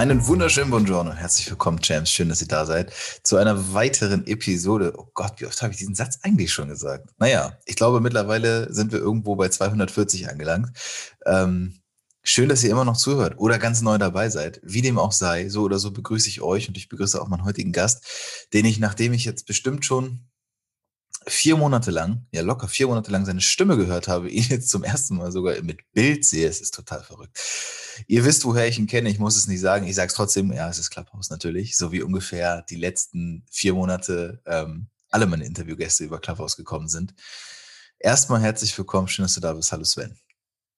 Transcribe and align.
Einen 0.00 0.26
wunderschönen 0.26 0.70
Buongiorno. 0.70 1.12
Herzlich 1.12 1.50
willkommen, 1.50 1.78
Champs. 1.82 2.10
Schön, 2.10 2.30
dass 2.30 2.40
ihr 2.40 2.48
da 2.48 2.64
seid. 2.64 2.90
Zu 3.22 3.36
einer 3.36 3.74
weiteren 3.74 4.26
Episode. 4.26 4.94
Oh 4.96 5.10
Gott, 5.12 5.34
wie 5.36 5.44
oft 5.44 5.60
habe 5.60 5.74
ich 5.74 5.78
diesen 5.78 5.94
Satz 5.94 6.20
eigentlich 6.22 6.50
schon 6.50 6.70
gesagt? 6.70 7.10
Naja, 7.18 7.58
ich 7.66 7.76
glaube, 7.76 8.00
mittlerweile 8.00 8.72
sind 8.72 8.92
wir 8.92 8.98
irgendwo 8.98 9.36
bei 9.36 9.50
240 9.50 10.30
angelangt. 10.30 10.70
Ähm, 11.26 11.82
schön, 12.22 12.48
dass 12.48 12.64
ihr 12.64 12.70
immer 12.70 12.86
noch 12.86 12.96
zuhört 12.96 13.34
oder 13.36 13.58
ganz 13.58 13.82
neu 13.82 13.98
dabei 13.98 14.30
seid. 14.30 14.58
Wie 14.64 14.80
dem 14.80 14.98
auch 14.98 15.12
sei, 15.12 15.50
so 15.50 15.64
oder 15.64 15.78
so 15.78 15.90
begrüße 15.90 16.30
ich 16.30 16.40
euch 16.40 16.66
und 16.66 16.78
ich 16.78 16.88
begrüße 16.88 17.20
auch 17.20 17.28
meinen 17.28 17.44
heutigen 17.44 17.72
Gast, 17.72 18.46
den 18.54 18.64
ich, 18.64 18.78
nachdem 18.78 19.12
ich 19.12 19.26
jetzt 19.26 19.44
bestimmt 19.44 19.84
schon 19.84 20.29
vier 21.26 21.56
Monate 21.56 21.90
lang, 21.90 22.26
ja 22.32 22.42
locker 22.42 22.68
vier 22.68 22.86
Monate 22.86 23.10
lang 23.10 23.24
seine 23.26 23.40
Stimme 23.40 23.76
gehört 23.76 24.08
habe, 24.08 24.30
ihn 24.30 24.46
jetzt 24.48 24.70
zum 24.70 24.84
ersten 24.84 25.16
Mal 25.16 25.32
sogar 25.32 25.60
mit 25.62 25.80
Bild 25.92 26.24
sehe. 26.24 26.48
Es 26.48 26.60
ist 26.60 26.74
total 26.74 27.02
verrückt. 27.02 27.38
Ihr 28.06 28.24
wisst, 28.24 28.44
woher 28.44 28.66
ich 28.66 28.78
ihn 28.78 28.86
kenne. 28.86 29.10
Ich 29.10 29.18
muss 29.18 29.36
es 29.36 29.46
nicht 29.46 29.60
sagen. 29.60 29.86
Ich 29.86 29.94
sage 29.94 30.08
es 30.08 30.14
trotzdem. 30.14 30.52
Ja, 30.52 30.68
es 30.68 30.78
ist 30.78 30.90
Clubhouse 30.90 31.30
natürlich. 31.30 31.76
So 31.76 31.92
wie 31.92 32.02
ungefähr 32.02 32.62
die 32.62 32.76
letzten 32.76 33.44
vier 33.50 33.74
Monate 33.74 34.40
ähm, 34.46 34.88
alle 35.10 35.26
meine 35.26 35.44
Interviewgäste 35.44 36.04
über 36.04 36.20
Clubhouse 36.20 36.56
gekommen 36.56 36.88
sind. 36.88 37.14
Erstmal 37.98 38.40
herzlich 38.40 38.76
willkommen. 38.78 39.08
Schön, 39.08 39.24
dass 39.24 39.34
du 39.34 39.40
da 39.40 39.52
bist. 39.52 39.70
Hallo 39.72 39.84
Sven. 39.84 40.18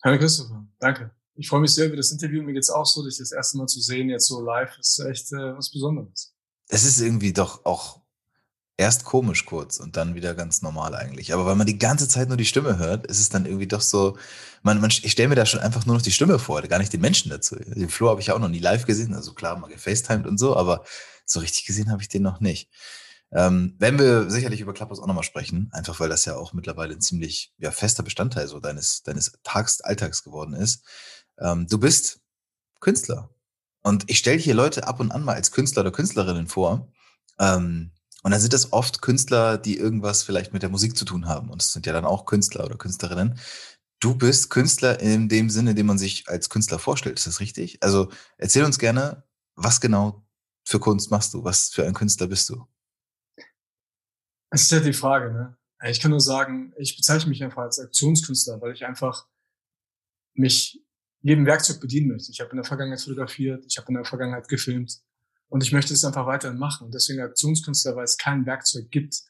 Hallo 0.03 0.19
Christopher. 0.19 0.67
Danke. 0.81 1.13
Ich 1.35 1.49
freue 1.49 1.61
mich 1.61 1.73
sehr 1.73 1.87
über 1.87 1.97
das 1.97 2.11
Interview. 2.11 2.43
Mir 2.43 2.53
geht 2.53 2.63
es 2.63 2.71
auch 2.71 2.87
so, 2.87 3.05
dich 3.05 3.19
das 3.19 3.33
erste 3.33 3.59
Mal 3.59 3.67
zu 3.67 3.81
sehen, 3.81 4.11
jetzt 4.11 4.27
so 4.27 4.41
live, 4.41 4.77
ist 4.79 4.99
echt 5.01 5.33
äh, 5.33 5.57
was 5.57 5.71
Besonderes. 5.71 6.35
Es 6.69 6.85
ist 6.85 7.01
irgendwie 7.01 7.33
doch 7.33 7.65
auch 7.65 8.02
erst 8.77 9.05
komisch 9.05 9.45
kurz 9.45 9.79
und 9.79 9.97
dann 9.97 10.15
wieder 10.15 10.35
ganz 10.35 10.63
normal 10.63 10.95
eigentlich. 10.95 11.33
Aber 11.33 11.47
weil 11.47 11.57
man 11.57 11.67
die 11.67 11.79
ganze 11.79 12.09
Zeit 12.09 12.29
nur 12.29 12.37
die 12.37 12.45
Stimme 12.45 12.79
hört, 12.79 13.07
ist 13.07 13.21
es 13.21 13.29
dann 13.29 13.47
irgendwie 13.47 13.67
doch 13.67 13.81
so, 13.81 14.17
man, 14.63 14.81
man, 14.81 14.91
ich 14.91 15.13
stelle 15.13 15.29
mir 15.29 15.35
da 15.35 15.47
schon 15.47 15.61
einfach 15.61 15.87
nur 15.87 15.97
noch 15.97 16.03
die 16.03 16.11
Stimme 16.13 16.39
vor, 16.39 16.63
gar 16.63 16.79
nicht 16.79 16.93
den 16.93 17.01
Menschen 17.01 17.31
dazu. 17.31 17.57
Den 17.57 17.89
Flo 17.89 18.09
habe 18.09 18.21
ich 18.21 18.29
ja 18.29 18.35
auch 18.35 18.39
noch 18.39 18.49
nie 18.49 18.59
live 18.59 18.87
gesehen, 18.87 19.15
also 19.15 19.35
klar, 19.35 19.59
mal 19.59 19.69
gefacetimed 19.69 20.27
und 20.27 20.39
so, 20.39 20.57
aber 20.57 20.85
so 21.25 21.41
richtig 21.41 21.67
gesehen 21.67 21.91
habe 21.91 22.03
ich 22.03 22.09
den 22.09 22.23
noch 22.23 22.41
nicht. 22.41 22.71
Ähm, 23.31 23.77
werden 23.79 23.99
wir 23.99 24.31
sicherlich 24.31 24.61
über 24.61 24.75
Clubhouse 24.75 25.01
auch 25.01 25.07
nochmal 25.07 25.25
sprechen, 25.25 25.71
einfach 25.73 25.99
weil 26.01 26.11
das 26.11 26.27
ja 26.27 26.37
auch 26.37 26.53
mittlerweile 26.53 26.95
ein 26.95 27.01
ziemlich 27.01 27.55
ja, 27.59 27.71
fester 27.71 28.03
Bestandteil 28.03 28.47
so 28.47 28.61
deines, 28.61 29.03
deines 29.03 29.33
Tags, 29.43 29.81
Alltags 29.81 30.23
geworden 30.23 30.53
ist. 30.53 30.85
Ähm, 31.39 31.67
du 31.67 31.79
bist 31.79 32.21
Künstler. 32.81 33.31
Und 33.83 34.05
ich 34.09 34.19
stelle 34.19 34.39
hier 34.39 34.55
Leute 34.55 34.87
ab 34.87 35.01
und 35.01 35.11
an 35.13 35.25
mal 35.25 35.35
als 35.35 35.51
Künstler 35.51 35.81
oder 35.81 35.93
Künstlerinnen 35.93 36.47
vor. 36.47 36.93
Ähm, 37.39 37.93
und 38.23 38.31
dann 38.31 38.41
sind 38.41 38.53
das 38.53 38.73
oft 38.73 39.03
Künstler, 39.03 39.59
die 39.59 39.77
irgendwas 39.77 40.23
vielleicht 40.23 40.53
mit 40.53 40.63
der 40.63 40.71
Musik 40.71 40.97
zu 40.97 41.05
tun 41.05 41.27
haben. 41.27 41.51
Und 41.51 41.61
es 41.61 41.73
sind 41.73 41.87
ja 41.87 41.93
dann 41.93 42.05
auch 42.05 42.25
Künstler 42.25 42.65
oder 42.65 42.77
Künstlerinnen. 42.77 43.39
Du 44.01 44.15
bist 44.17 44.51
Künstler 44.51 45.01
in 45.01 45.29
dem 45.29 45.51
Sinne, 45.51 45.75
den 45.75 45.87
man 45.87 45.99
sich 45.99 46.29
als 46.29 46.49
Künstler 46.49 46.79
vorstellt. 46.79 47.19
Ist 47.19 47.27
das 47.27 47.41
richtig? 47.41 47.83
Also 47.83 48.11
erzähl 48.39 48.65
uns 48.65 48.79
gerne, 48.79 49.25
was 49.57 49.81
genau 49.81 50.25
für 50.65 50.79
Kunst 50.79 51.11
machst 51.11 51.35
du? 51.35 51.43
Was 51.45 51.71
für 51.71 51.85
ein 51.85 51.95
Künstler 51.95 52.29
bist 52.29 52.49
du? 52.49 52.67
Das 54.51 54.63
ist 54.63 54.71
ja 54.71 54.81
die 54.81 54.93
Frage, 54.93 55.33
ne? 55.33 55.57
Ich 55.89 55.99
kann 55.99 56.13
nur 56.13 56.21
sagen, 56.21 56.73
ich 56.77 56.97
bezeichne 56.97 57.31
mich 57.31 57.43
einfach 57.43 57.63
als 57.63 57.81
Aktionskünstler, 57.81 58.61
weil 58.61 58.73
ich 58.73 58.85
einfach 58.85 59.27
mich 60.35 60.81
jedem 61.23 61.45
Werkzeug 61.47 61.81
bedienen 61.81 62.09
möchte. 62.09 62.31
Ich 62.31 62.41
habe 62.41 62.51
in 62.51 62.57
der 62.57 62.65
Vergangenheit 62.65 63.01
fotografiert, 63.01 63.65
ich 63.67 63.79
habe 63.79 63.89
in 63.89 63.95
der 63.95 64.05
Vergangenheit 64.05 64.47
gefilmt, 64.49 65.03
und 65.53 65.63
ich 65.63 65.71
möchte 65.71 65.93
es 65.93 66.03
einfach 66.03 66.25
weiterhin 66.25 66.59
machen. 66.59 66.87
Und 66.87 66.95
deswegen 66.95 67.21
Aktionskünstler, 67.21 67.95
weil 67.95 68.05
es 68.05 68.17
kein 68.17 68.47
Werkzeug 68.47 68.91
gibt, 68.91 69.21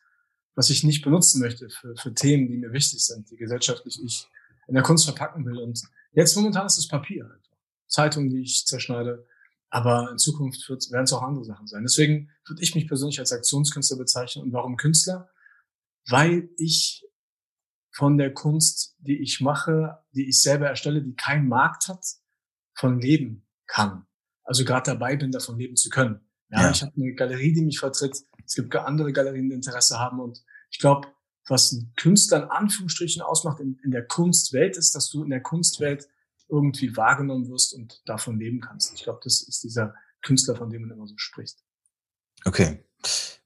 was 0.54 0.70
ich 0.70 0.84
nicht 0.84 1.02
benutzen 1.02 1.40
möchte 1.40 1.68
für, 1.68 1.96
für 1.96 2.14
Themen, 2.14 2.46
die 2.46 2.58
mir 2.58 2.72
wichtig 2.72 3.04
sind, 3.04 3.28
die 3.28 3.36
gesellschaftlich 3.36 4.00
ich 4.00 4.28
in 4.68 4.74
der 4.74 4.84
Kunst 4.84 5.04
verpacken 5.04 5.44
will. 5.44 5.58
Und 5.58 5.82
jetzt 6.12 6.36
momentan 6.36 6.66
ist 6.66 6.78
es 6.78 6.86
Papier 6.86 7.24
einfach. 7.24 7.56
Zeitungen, 7.88 8.30
die 8.30 8.42
ich 8.42 8.64
zerschneide. 8.66 9.26
Aber 9.68 10.12
in 10.12 10.18
Zukunft 10.18 10.70
werden 10.92 11.02
es 11.02 11.12
auch 11.12 11.22
andere 11.22 11.44
Sachen 11.44 11.66
sein. 11.66 11.82
Deswegen 11.82 12.30
würde 12.46 12.62
ich 12.62 12.76
mich 12.76 12.86
persönlich 12.86 13.18
als 13.18 13.32
Aktionskünstler 13.32 13.96
bezeichnen. 13.96 14.44
Und 14.44 14.52
warum 14.52 14.76
Künstler? 14.76 15.28
Weil 16.08 16.50
ich 16.56 17.04
von 17.90 18.16
der 18.16 18.32
Kunst, 18.32 18.94
die 19.00 19.20
ich 19.20 19.40
mache, 19.40 19.98
die 20.12 20.28
ich 20.28 20.40
selber 20.40 20.68
erstelle, 20.68 21.02
die 21.02 21.16
keinen 21.16 21.48
Markt 21.48 21.88
hat, 21.88 22.06
von 22.74 23.00
leben 23.00 23.44
kann 23.66 24.06
also 24.44 24.64
gerade 24.64 24.90
dabei 24.90 25.16
bin, 25.16 25.32
davon 25.32 25.58
leben 25.58 25.76
zu 25.76 25.88
können. 25.88 26.20
Ja, 26.50 26.62
ja. 26.62 26.70
ich 26.70 26.82
habe 26.82 26.92
eine 26.96 27.14
Galerie, 27.14 27.52
die 27.52 27.62
mich 27.62 27.78
vertritt. 27.78 28.16
Es 28.44 28.54
gibt 28.54 28.74
andere 28.76 29.12
Galerien, 29.12 29.48
die 29.48 29.54
Interesse 29.54 29.98
haben. 29.98 30.20
Und 30.20 30.42
ich 30.70 30.78
glaube, 30.78 31.08
was 31.48 31.72
ein 31.72 31.92
Künstler 31.96 32.44
in 32.44 32.50
Anführungsstrichen 32.50 33.22
ausmacht 33.22 33.60
in, 33.60 33.78
in 33.82 33.90
der 33.90 34.06
Kunstwelt, 34.06 34.76
ist, 34.76 34.94
dass 34.94 35.10
du 35.10 35.22
in 35.24 35.30
der 35.30 35.42
Kunstwelt 35.42 36.08
irgendwie 36.48 36.96
wahrgenommen 36.96 37.48
wirst 37.48 37.72
und 37.74 38.02
davon 38.04 38.38
leben 38.38 38.60
kannst. 38.60 38.92
Ich 38.94 39.04
glaube, 39.04 39.20
das 39.24 39.42
ist 39.42 39.62
dieser 39.62 39.94
Künstler, 40.22 40.54
von 40.54 40.70
dem 40.70 40.82
man 40.82 40.90
immer 40.90 41.06
so 41.06 41.14
spricht. 41.16 41.58
Okay. 42.44 42.84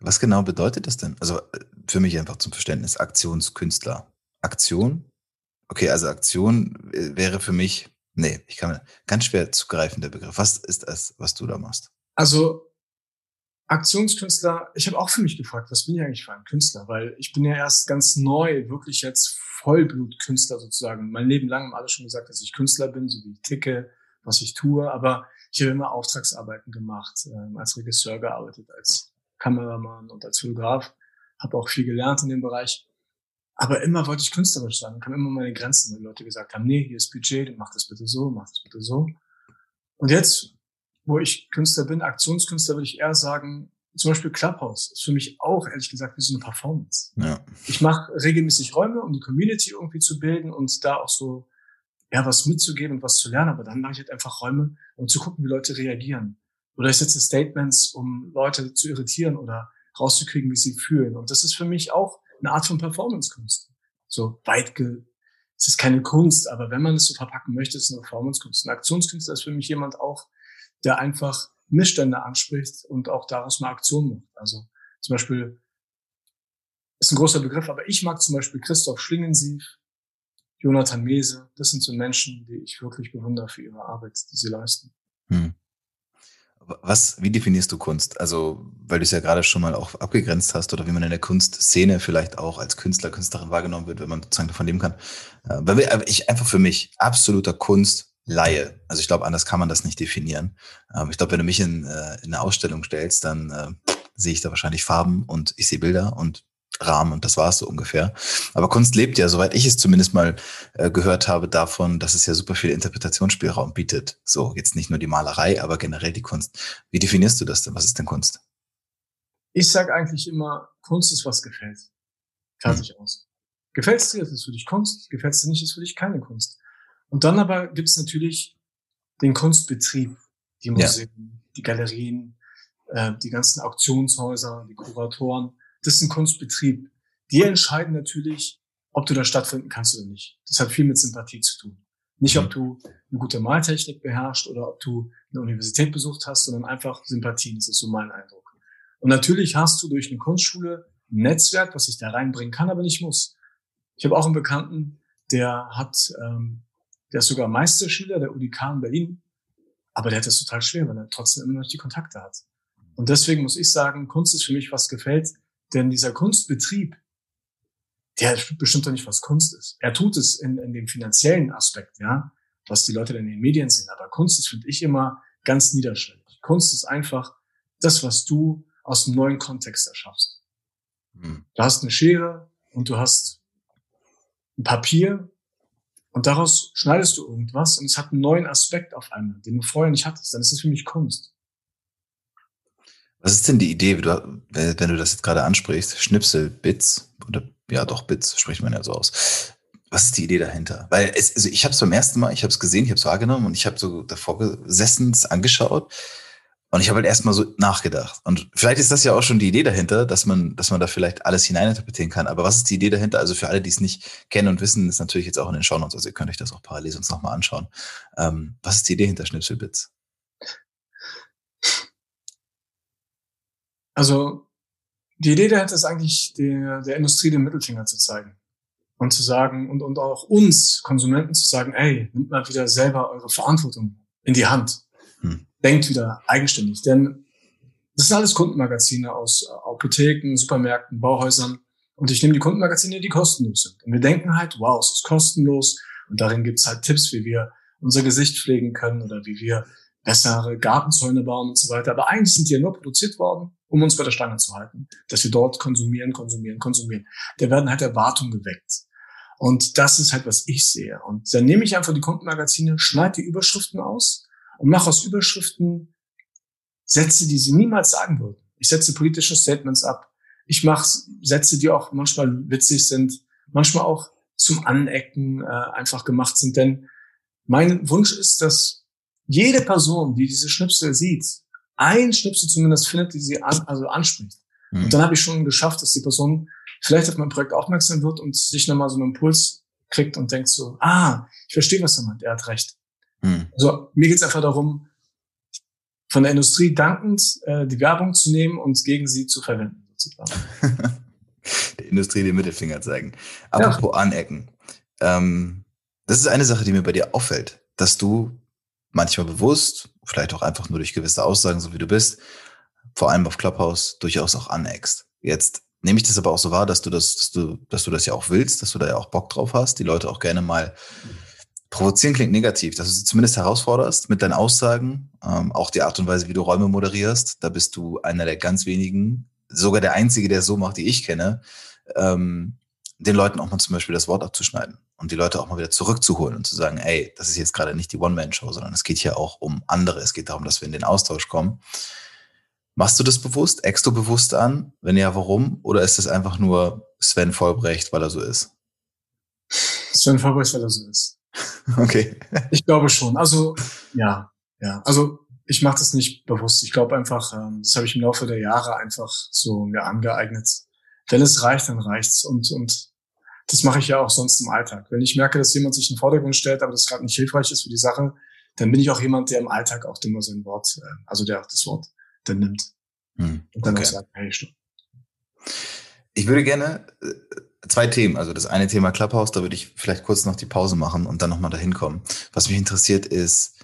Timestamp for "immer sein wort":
370.03-370.79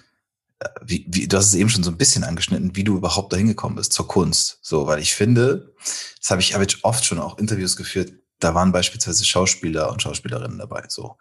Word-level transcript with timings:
wie, 0.81 1.05
wie, 1.09 1.27
du 1.27 1.37
hast 1.37 1.47
es 1.47 1.55
eben 1.55 1.69
schon 1.69 1.83
so 1.83 1.91
ein 1.91 1.97
bisschen 1.97 2.23
angeschnitten, 2.23 2.75
wie 2.75 2.83
du 2.83 2.95
überhaupt 2.95 3.33
dahin 3.33 3.47
gekommen 3.47 3.75
bist 3.75 3.93
zur 3.93 4.07
Kunst. 4.07 4.59
So, 4.61 4.87
weil 4.87 4.99
ich 4.99 5.13
finde, 5.13 5.73
das 6.19 6.29
habe 6.29 6.41
ich, 6.41 6.53
habe 6.53 6.63
ich 6.63 6.83
oft 6.85 7.03
schon 7.03 7.19
auch 7.19 7.37
Interviews 7.37 7.75
geführt, 7.75 8.13
da 8.43 8.53
waren 8.53 8.71
beispielsweise 8.71 9.23
Schauspieler 9.25 9.91
und 9.91 10.01
Schauspielerinnen 10.01 10.57
dabei. 10.57 10.83
So. 10.87 11.15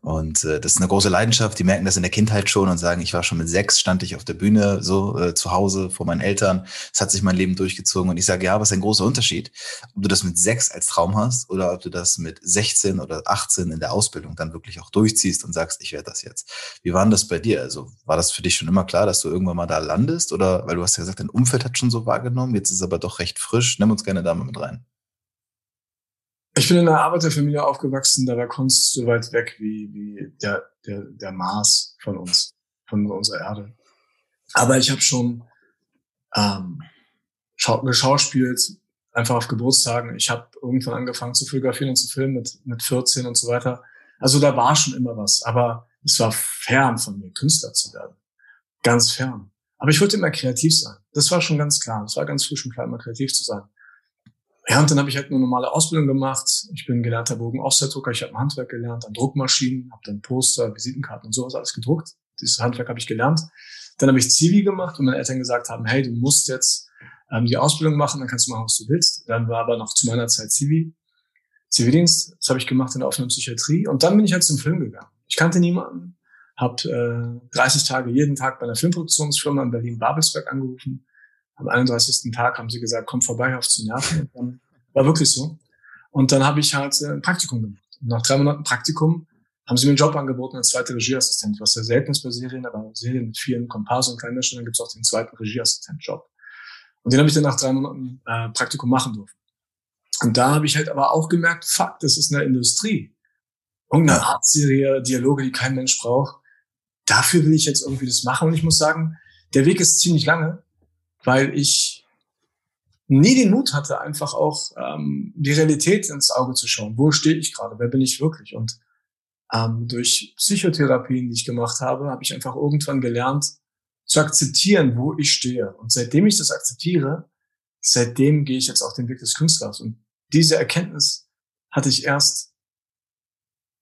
Und 0.00 0.44
äh, 0.44 0.60
das 0.60 0.72
ist 0.72 0.78
eine 0.78 0.88
große 0.88 1.08
Leidenschaft. 1.08 1.58
Die 1.58 1.64
merken 1.64 1.84
das 1.84 1.96
in 1.96 2.02
der 2.02 2.10
Kindheit 2.10 2.48
schon 2.48 2.68
und 2.68 2.78
sagen, 2.78 3.00
ich 3.02 3.12
war 3.12 3.22
schon 3.22 3.38
mit 3.38 3.48
sechs, 3.48 3.80
stand 3.80 4.02
ich 4.02 4.16
auf 4.16 4.24
der 4.24 4.34
Bühne, 4.34 4.82
so 4.82 5.18
äh, 5.18 5.34
zu 5.34 5.50
Hause 5.50 5.90
vor 5.90 6.06
meinen 6.06 6.20
Eltern. 6.20 6.66
Es 6.92 7.00
hat 7.00 7.10
sich 7.10 7.22
mein 7.22 7.36
Leben 7.36 7.56
durchgezogen. 7.56 8.10
Und 8.10 8.16
ich 8.16 8.24
sage, 8.24 8.46
ja, 8.46 8.60
was 8.60 8.70
ist 8.70 8.76
ein 8.76 8.80
großer 8.80 9.04
Unterschied, 9.04 9.50
ob 9.96 10.02
du 10.02 10.08
das 10.08 10.22
mit 10.22 10.38
sechs 10.38 10.70
als 10.70 10.86
Traum 10.86 11.16
hast 11.16 11.50
oder 11.50 11.72
ob 11.72 11.80
du 11.80 11.90
das 11.90 12.18
mit 12.18 12.38
16 12.42 13.00
oder 13.00 13.22
18 13.24 13.70
in 13.70 13.80
der 13.80 13.92
Ausbildung 13.92 14.36
dann 14.36 14.52
wirklich 14.52 14.80
auch 14.80 14.90
durchziehst 14.90 15.44
und 15.44 15.52
sagst, 15.52 15.82
ich 15.82 15.92
werde 15.92 16.10
das 16.10 16.22
jetzt. 16.22 16.50
Wie 16.82 16.92
war 16.92 17.04
denn 17.04 17.10
das 17.10 17.26
bei 17.26 17.38
dir? 17.38 17.62
Also 17.62 17.90
war 18.04 18.16
das 18.16 18.30
für 18.30 18.42
dich 18.42 18.56
schon 18.56 18.68
immer 18.68 18.84
klar, 18.84 19.06
dass 19.06 19.20
du 19.20 19.28
irgendwann 19.28 19.56
mal 19.56 19.66
da 19.66 19.78
landest? 19.78 20.32
Oder 20.32 20.66
weil 20.66 20.76
du 20.76 20.82
hast 20.82 20.96
ja 20.96 21.02
gesagt, 21.02 21.20
dein 21.20 21.30
Umfeld 21.30 21.64
hat 21.64 21.78
schon 21.78 21.90
so 21.90 22.06
wahrgenommen, 22.06 22.54
jetzt 22.54 22.70
ist 22.70 22.76
es 22.76 22.82
aber 22.82 22.98
doch 22.98 23.18
recht 23.18 23.38
frisch. 23.38 23.78
Nimm 23.78 23.90
uns 23.90 24.04
gerne 24.04 24.22
da 24.22 24.34
mal 24.34 24.44
mit 24.44 24.58
rein. 24.58 24.84
Ich 26.60 26.68
bin 26.68 26.76
in 26.76 26.86
einer 26.86 27.00
Arbeiterfamilie 27.00 27.64
aufgewachsen, 27.64 28.26
da 28.26 28.36
war 28.36 28.46
Kunst 28.46 28.92
so 28.92 29.06
weit 29.06 29.32
weg 29.32 29.56
wie, 29.60 29.88
wie 29.94 30.36
der, 30.42 30.62
der, 30.86 31.04
der 31.04 31.32
Mars 31.32 31.96
von 32.02 32.18
uns, 32.18 32.54
von 32.86 33.10
unserer 33.10 33.40
Erde. 33.40 33.74
Aber 34.52 34.76
ich 34.76 34.90
habe 34.90 35.00
schon 35.00 35.42
ähm, 36.36 36.82
schau 37.56 37.80
geschauspielt, 37.80 38.60
einfach 39.12 39.36
auf 39.36 39.48
Geburtstagen. 39.48 40.14
Ich 40.16 40.28
habe 40.28 40.50
irgendwann 40.60 40.96
angefangen 40.96 41.32
zu 41.32 41.46
fotografieren 41.46 41.88
und 41.88 41.96
zu 41.96 42.08
filmen 42.08 42.34
mit, 42.34 42.58
mit 42.64 42.82
14 42.82 43.24
und 43.24 43.38
so 43.38 43.48
weiter. 43.48 43.82
Also 44.18 44.38
da 44.38 44.54
war 44.54 44.76
schon 44.76 44.92
immer 44.92 45.16
was, 45.16 45.40
aber 45.42 45.88
es 46.04 46.20
war 46.20 46.30
fern 46.30 46.98
von 46.98 47.18
mir, 47.18 47.32
Künstler 47.32 47.72
zu 47.72 47.90
werden. 47.94 48.16
Ganz 48.82 49.12
fern. 49.12 49.50
Aber 49.78 49.92
ich 49.92 50.00
wollte 50.02 50.18
immer 50.18 50.30
kreativ 50.30 50.78
sein. 50.78 50.98
Das 51.14 51.30
war 51.30 51.40
schon 51.40 51.56
ganz 51.56 51.80
klar. 51.80 52.02
Das 52.02 52.16
war 52.16 52.26
ganz 52.26 52.44
früh 52.44 52.56
schon 52.56 52.70
klar, 52.70 52.84
immer 52.84 52.98
kreativ 52.98 53.32
zu 53.32 53.44
sein. 53.44 53.62
Ja, 54.70 54.78
und 54.78 54.88
dann 54.88 55.00
habe 55.00 55.10
ich 55.10 55.16
halt 55.16 55.26
eine 55.26 55.40
normale 55.40 55.68
Ausbildung 55.72 56.06
gemacht. 56.06 56.48
Ich 56.72 56.86
bin 56.86 57.02
gelernter 57.02 57.34
Bogen-Offset-Drucker. 57.34 58.12
Ich 58.12 58.22
habe 58.22 58.34
Handwerk 58.34 58.68
gelernt 58.68 59.04
an 59.04 59.12
Druckmaschinen, 59.12 59.90
habe 59.90 60.00
dann 60.04 60.22
Poster, 60.22 60.72
Visitenkarten 60.72 61.26
und 61.26 61.32
sowas 61.32 61.56
alles 61.56 61.72
gedruckt. 61.72 62.10
Dieses 62.40 62.60
Handwerk 62.60 62.88
habe 62.88 63.00
ich 63.00 63.08
gelernt. 63.08 63.40
Dann 63.98 64.08
habe 64.08 64.20
ich 64.20 64.30
Zivi 64.30 64.62
gemacht 64.62 64.96
und 65.00 65.06
meine 65.06 65.18
Eltern 65.18 65.38
gesagt 65.38 65.68
haben, 65.70 65.86
hey, 65.86 66.02
du 66.02 66.12
musst 66.12 66.46
jetzt 66.46 66.88
ähm, 67.32 67.46
die 67.46 67.56
Ausbildung 67.56 67.98
machen, 67.98 68.20
dann 68.20 68.28
kannst 68.28 68.46
du 68.46 68.52
machen, 68.52 68.62
was 68.62 68.76
du 68.76 68.88
willst. 68.88 69.28
Dann 69.28 69.48
war 69.48 69.64
aber 69.64 69.76
noch 69.76 69.92
zu 69.92 70.06
meiner 70.06 70.28
Zeit 70.28 70.52
Zivi, 70.52 70.94
Zivildienst. 71.68 72.36
Das 72.38 72.48
habe 72.50 72.60
ich 72.60 72.68
gemacht 72.68 72.94
in 72.94 73.00
der 73.00 73.08
offenen 73.08 73.26
Psychiatrie. 73.26 73.88
Und 73.88 74.04
dann 74.04 74.14
bin 74.14 74.24
ich 74.24 74.32
halt 74.32 74.44
zum 74.44 74.56
Film 74.56 74.78
gegangen. 74.78 75.10
Ich 75.26 75.34
kannte 75.34 75.58
niemanden, 75.58 76.16
habe 76.56 77.40
äh, 77.42 77.56
30 77.56 77.88
Tage 77.88 78.12
jeden 78.12 78.36
Tag 78.36 78.60
bei 78.60 78.66
einer 78.66 78.76
Filmproduktionsfirma 78.76 79.64
in 79.64 79.72
Berlin-Babelsberg 79.72 80.46
angerufen, 80.52 81.04
am 81.60 81.68
31. 81.68 82.32
Tag 82.32 82.58
haben 82.58 82.70
sie 82.70 82.80
gesagt, 82.80 83.06
komm 83.06 83.22
vorbei, 83.22 83.56
auf 83.56 83.68
zu 83.68 83.86
nerven. 83.86 84.30
Und 84.32 84.34
dann 84.34 84.60
war 84.92 85.04
wirklich 85.04 85.30
so. 85.30 85.58
Und 86.10 86.32
dann 86.32 86.44
habe 86.44 86.60
ich 86.60 86.74
halt 86.74 87.00
äh, 87.02 87.12
ein 87.12 87.22
Praktikum 87.22 87.62
gemacht. 87.62 87.98
Und 88.00 88.08
nach 88.08 88.22
drei 88.22 88.36
Monaten 88.36 88.64
Praktikum 88.64 89.26
haben 89.66 89.76
sie 89.76 89.86
mir 89.86 89.90
einen 89.90 89.98
Job 89.98 90.16
angeboten 90.16 90.56
als 90.56 90.68
zweiter 90.68 90.94
Regieassistent, 90.94 91.60
was 91.60 91.72
sehr 91.72 91.84
selten 91.84 92.10
ist 92.10 92.22
bei 92.22 92.30
Serien, 92.30 92.66
aber 92.66 92.90
Serien 92.94 93.26
mit 93.26 93.38
vielen 93.38 93.68
Komparsen 93.68 94.14
und 94.14 94.20
Kleindarstellern 94.20 94.64
gibt 94.64 94.76
es 94.76 94.80
auch 94.80 94.92
den 94.92 95.04
zweiten 95.04 95.36
Regieassistent-Job. 95.36 96.28
Und 97.02 97.12
den 97.12 97.20
habe 97.20 97.28
ich 97.28 97.34
dann 97.34 97.44
nach 97.44 97.56
drei 97.56 97.72
Monaten 97.72 98.20
äh, 98.26 98.48
Praktikum 98.48 98.90
machen 98.90 99.12
dürfen. 99.12 99.34
Und 100.22 100.36
da 100.36 100.54
habe 100.54 100.66
ich 100.66 100.76
halt 100.76 100.88
aber 100.88 101.12
auch 101.12 101.28
gemerkt, 101.28 101.64
fuck, 101.64 101.98
das 102.00 102.18
ist 102.18 102.34
eine 102.34 102.44
Industrie. 102.44 103.14
Irgendeine 103.92 104.22
Art-Serie, 104.22 105.02
Dialoge, 105.02 105.44
die 105.44 105.52
kein 105.52 105.74
Mensch 105.74 105.98
braucht. 105.98 106.36
Dafür 107.06 107.44
will 107.44 107.54
ich 107.54 107.64
jetzt 107.64 107.82
irgendwie 107.82 108.06
das 108.06 108.24
machen. 108.24 108.48
Und 108.48 108.54
ich 108.54 108.62
muss 108.62 108.76
sagen, 108.76 109.16
der 109.54 109.66
Weg 109.66 109.80
ist 109.80 110.00
ziemlich 110.00 110.26
lange 110.26 110.62
weil 111.24 111.56
ich 111.58 112.06
nie 113.08 113.34
den 113.34 113.50
Mut 113.50 113.74
hatte, 113.74 114.00
einfach 114.00 114.34
auch 114.34 114.70
ähm, 114.76 115.32
die 115.36 115.52
Realität 115.52 116.08
ins 116.08 116.30
Auge 116.30 116.54
zu 116.54 116.68
schauen. 116.68 116.96
Wo 116.96 117.10
stehe 117.10 117.36
ich 117.36 117.52
gerade? 117.52 117.78
Wer 117.78 117.88
bin 117.88 118.00
ich 118.00 118.20
wirklich? 118.20 118.54
Und 118.54 118.78
ähm, 119.52 119.88
durch 119.88 120.34
Psychotherapien, 120.36 121.28
die 121.28 121.34
ich 121.34 121.44
gemacht 121.44 121.80
habe, 121.80 122.08
habe 122.08 122.22
ich 122.22 122.32
einfach 122.32 122.54
irgendwann 122.54 123.00
gelernt, 123.00 123.46
zu 124.04 124.20
akzeptieren, 124.20 124.96
wo 124.96 125.16
ich 125.18 125.32
stehe. 125.32 125.72
Und 125.74 125.92
seitdem 125.92 126.26
ich 126.26 126.38
das 126.38 126.50
akzeptiere, 126.50 127.28
seitdem 127.80 128.44
gehe 128.44 128.58
ich 128.58 128.68
jetzt 128.68 128.82
auch 128.82 128.92
den 128.92 129.08
Weg 129.08 129.18
des 129.18 129.34
Künstlers. 129.34 129.80
Und 129.80 130.04
diese 130.32 130.56
Erkenntnis 130.56 131.28
hatte 131.70 131.88
ich 131.88 132.04
erst 132.04 132.54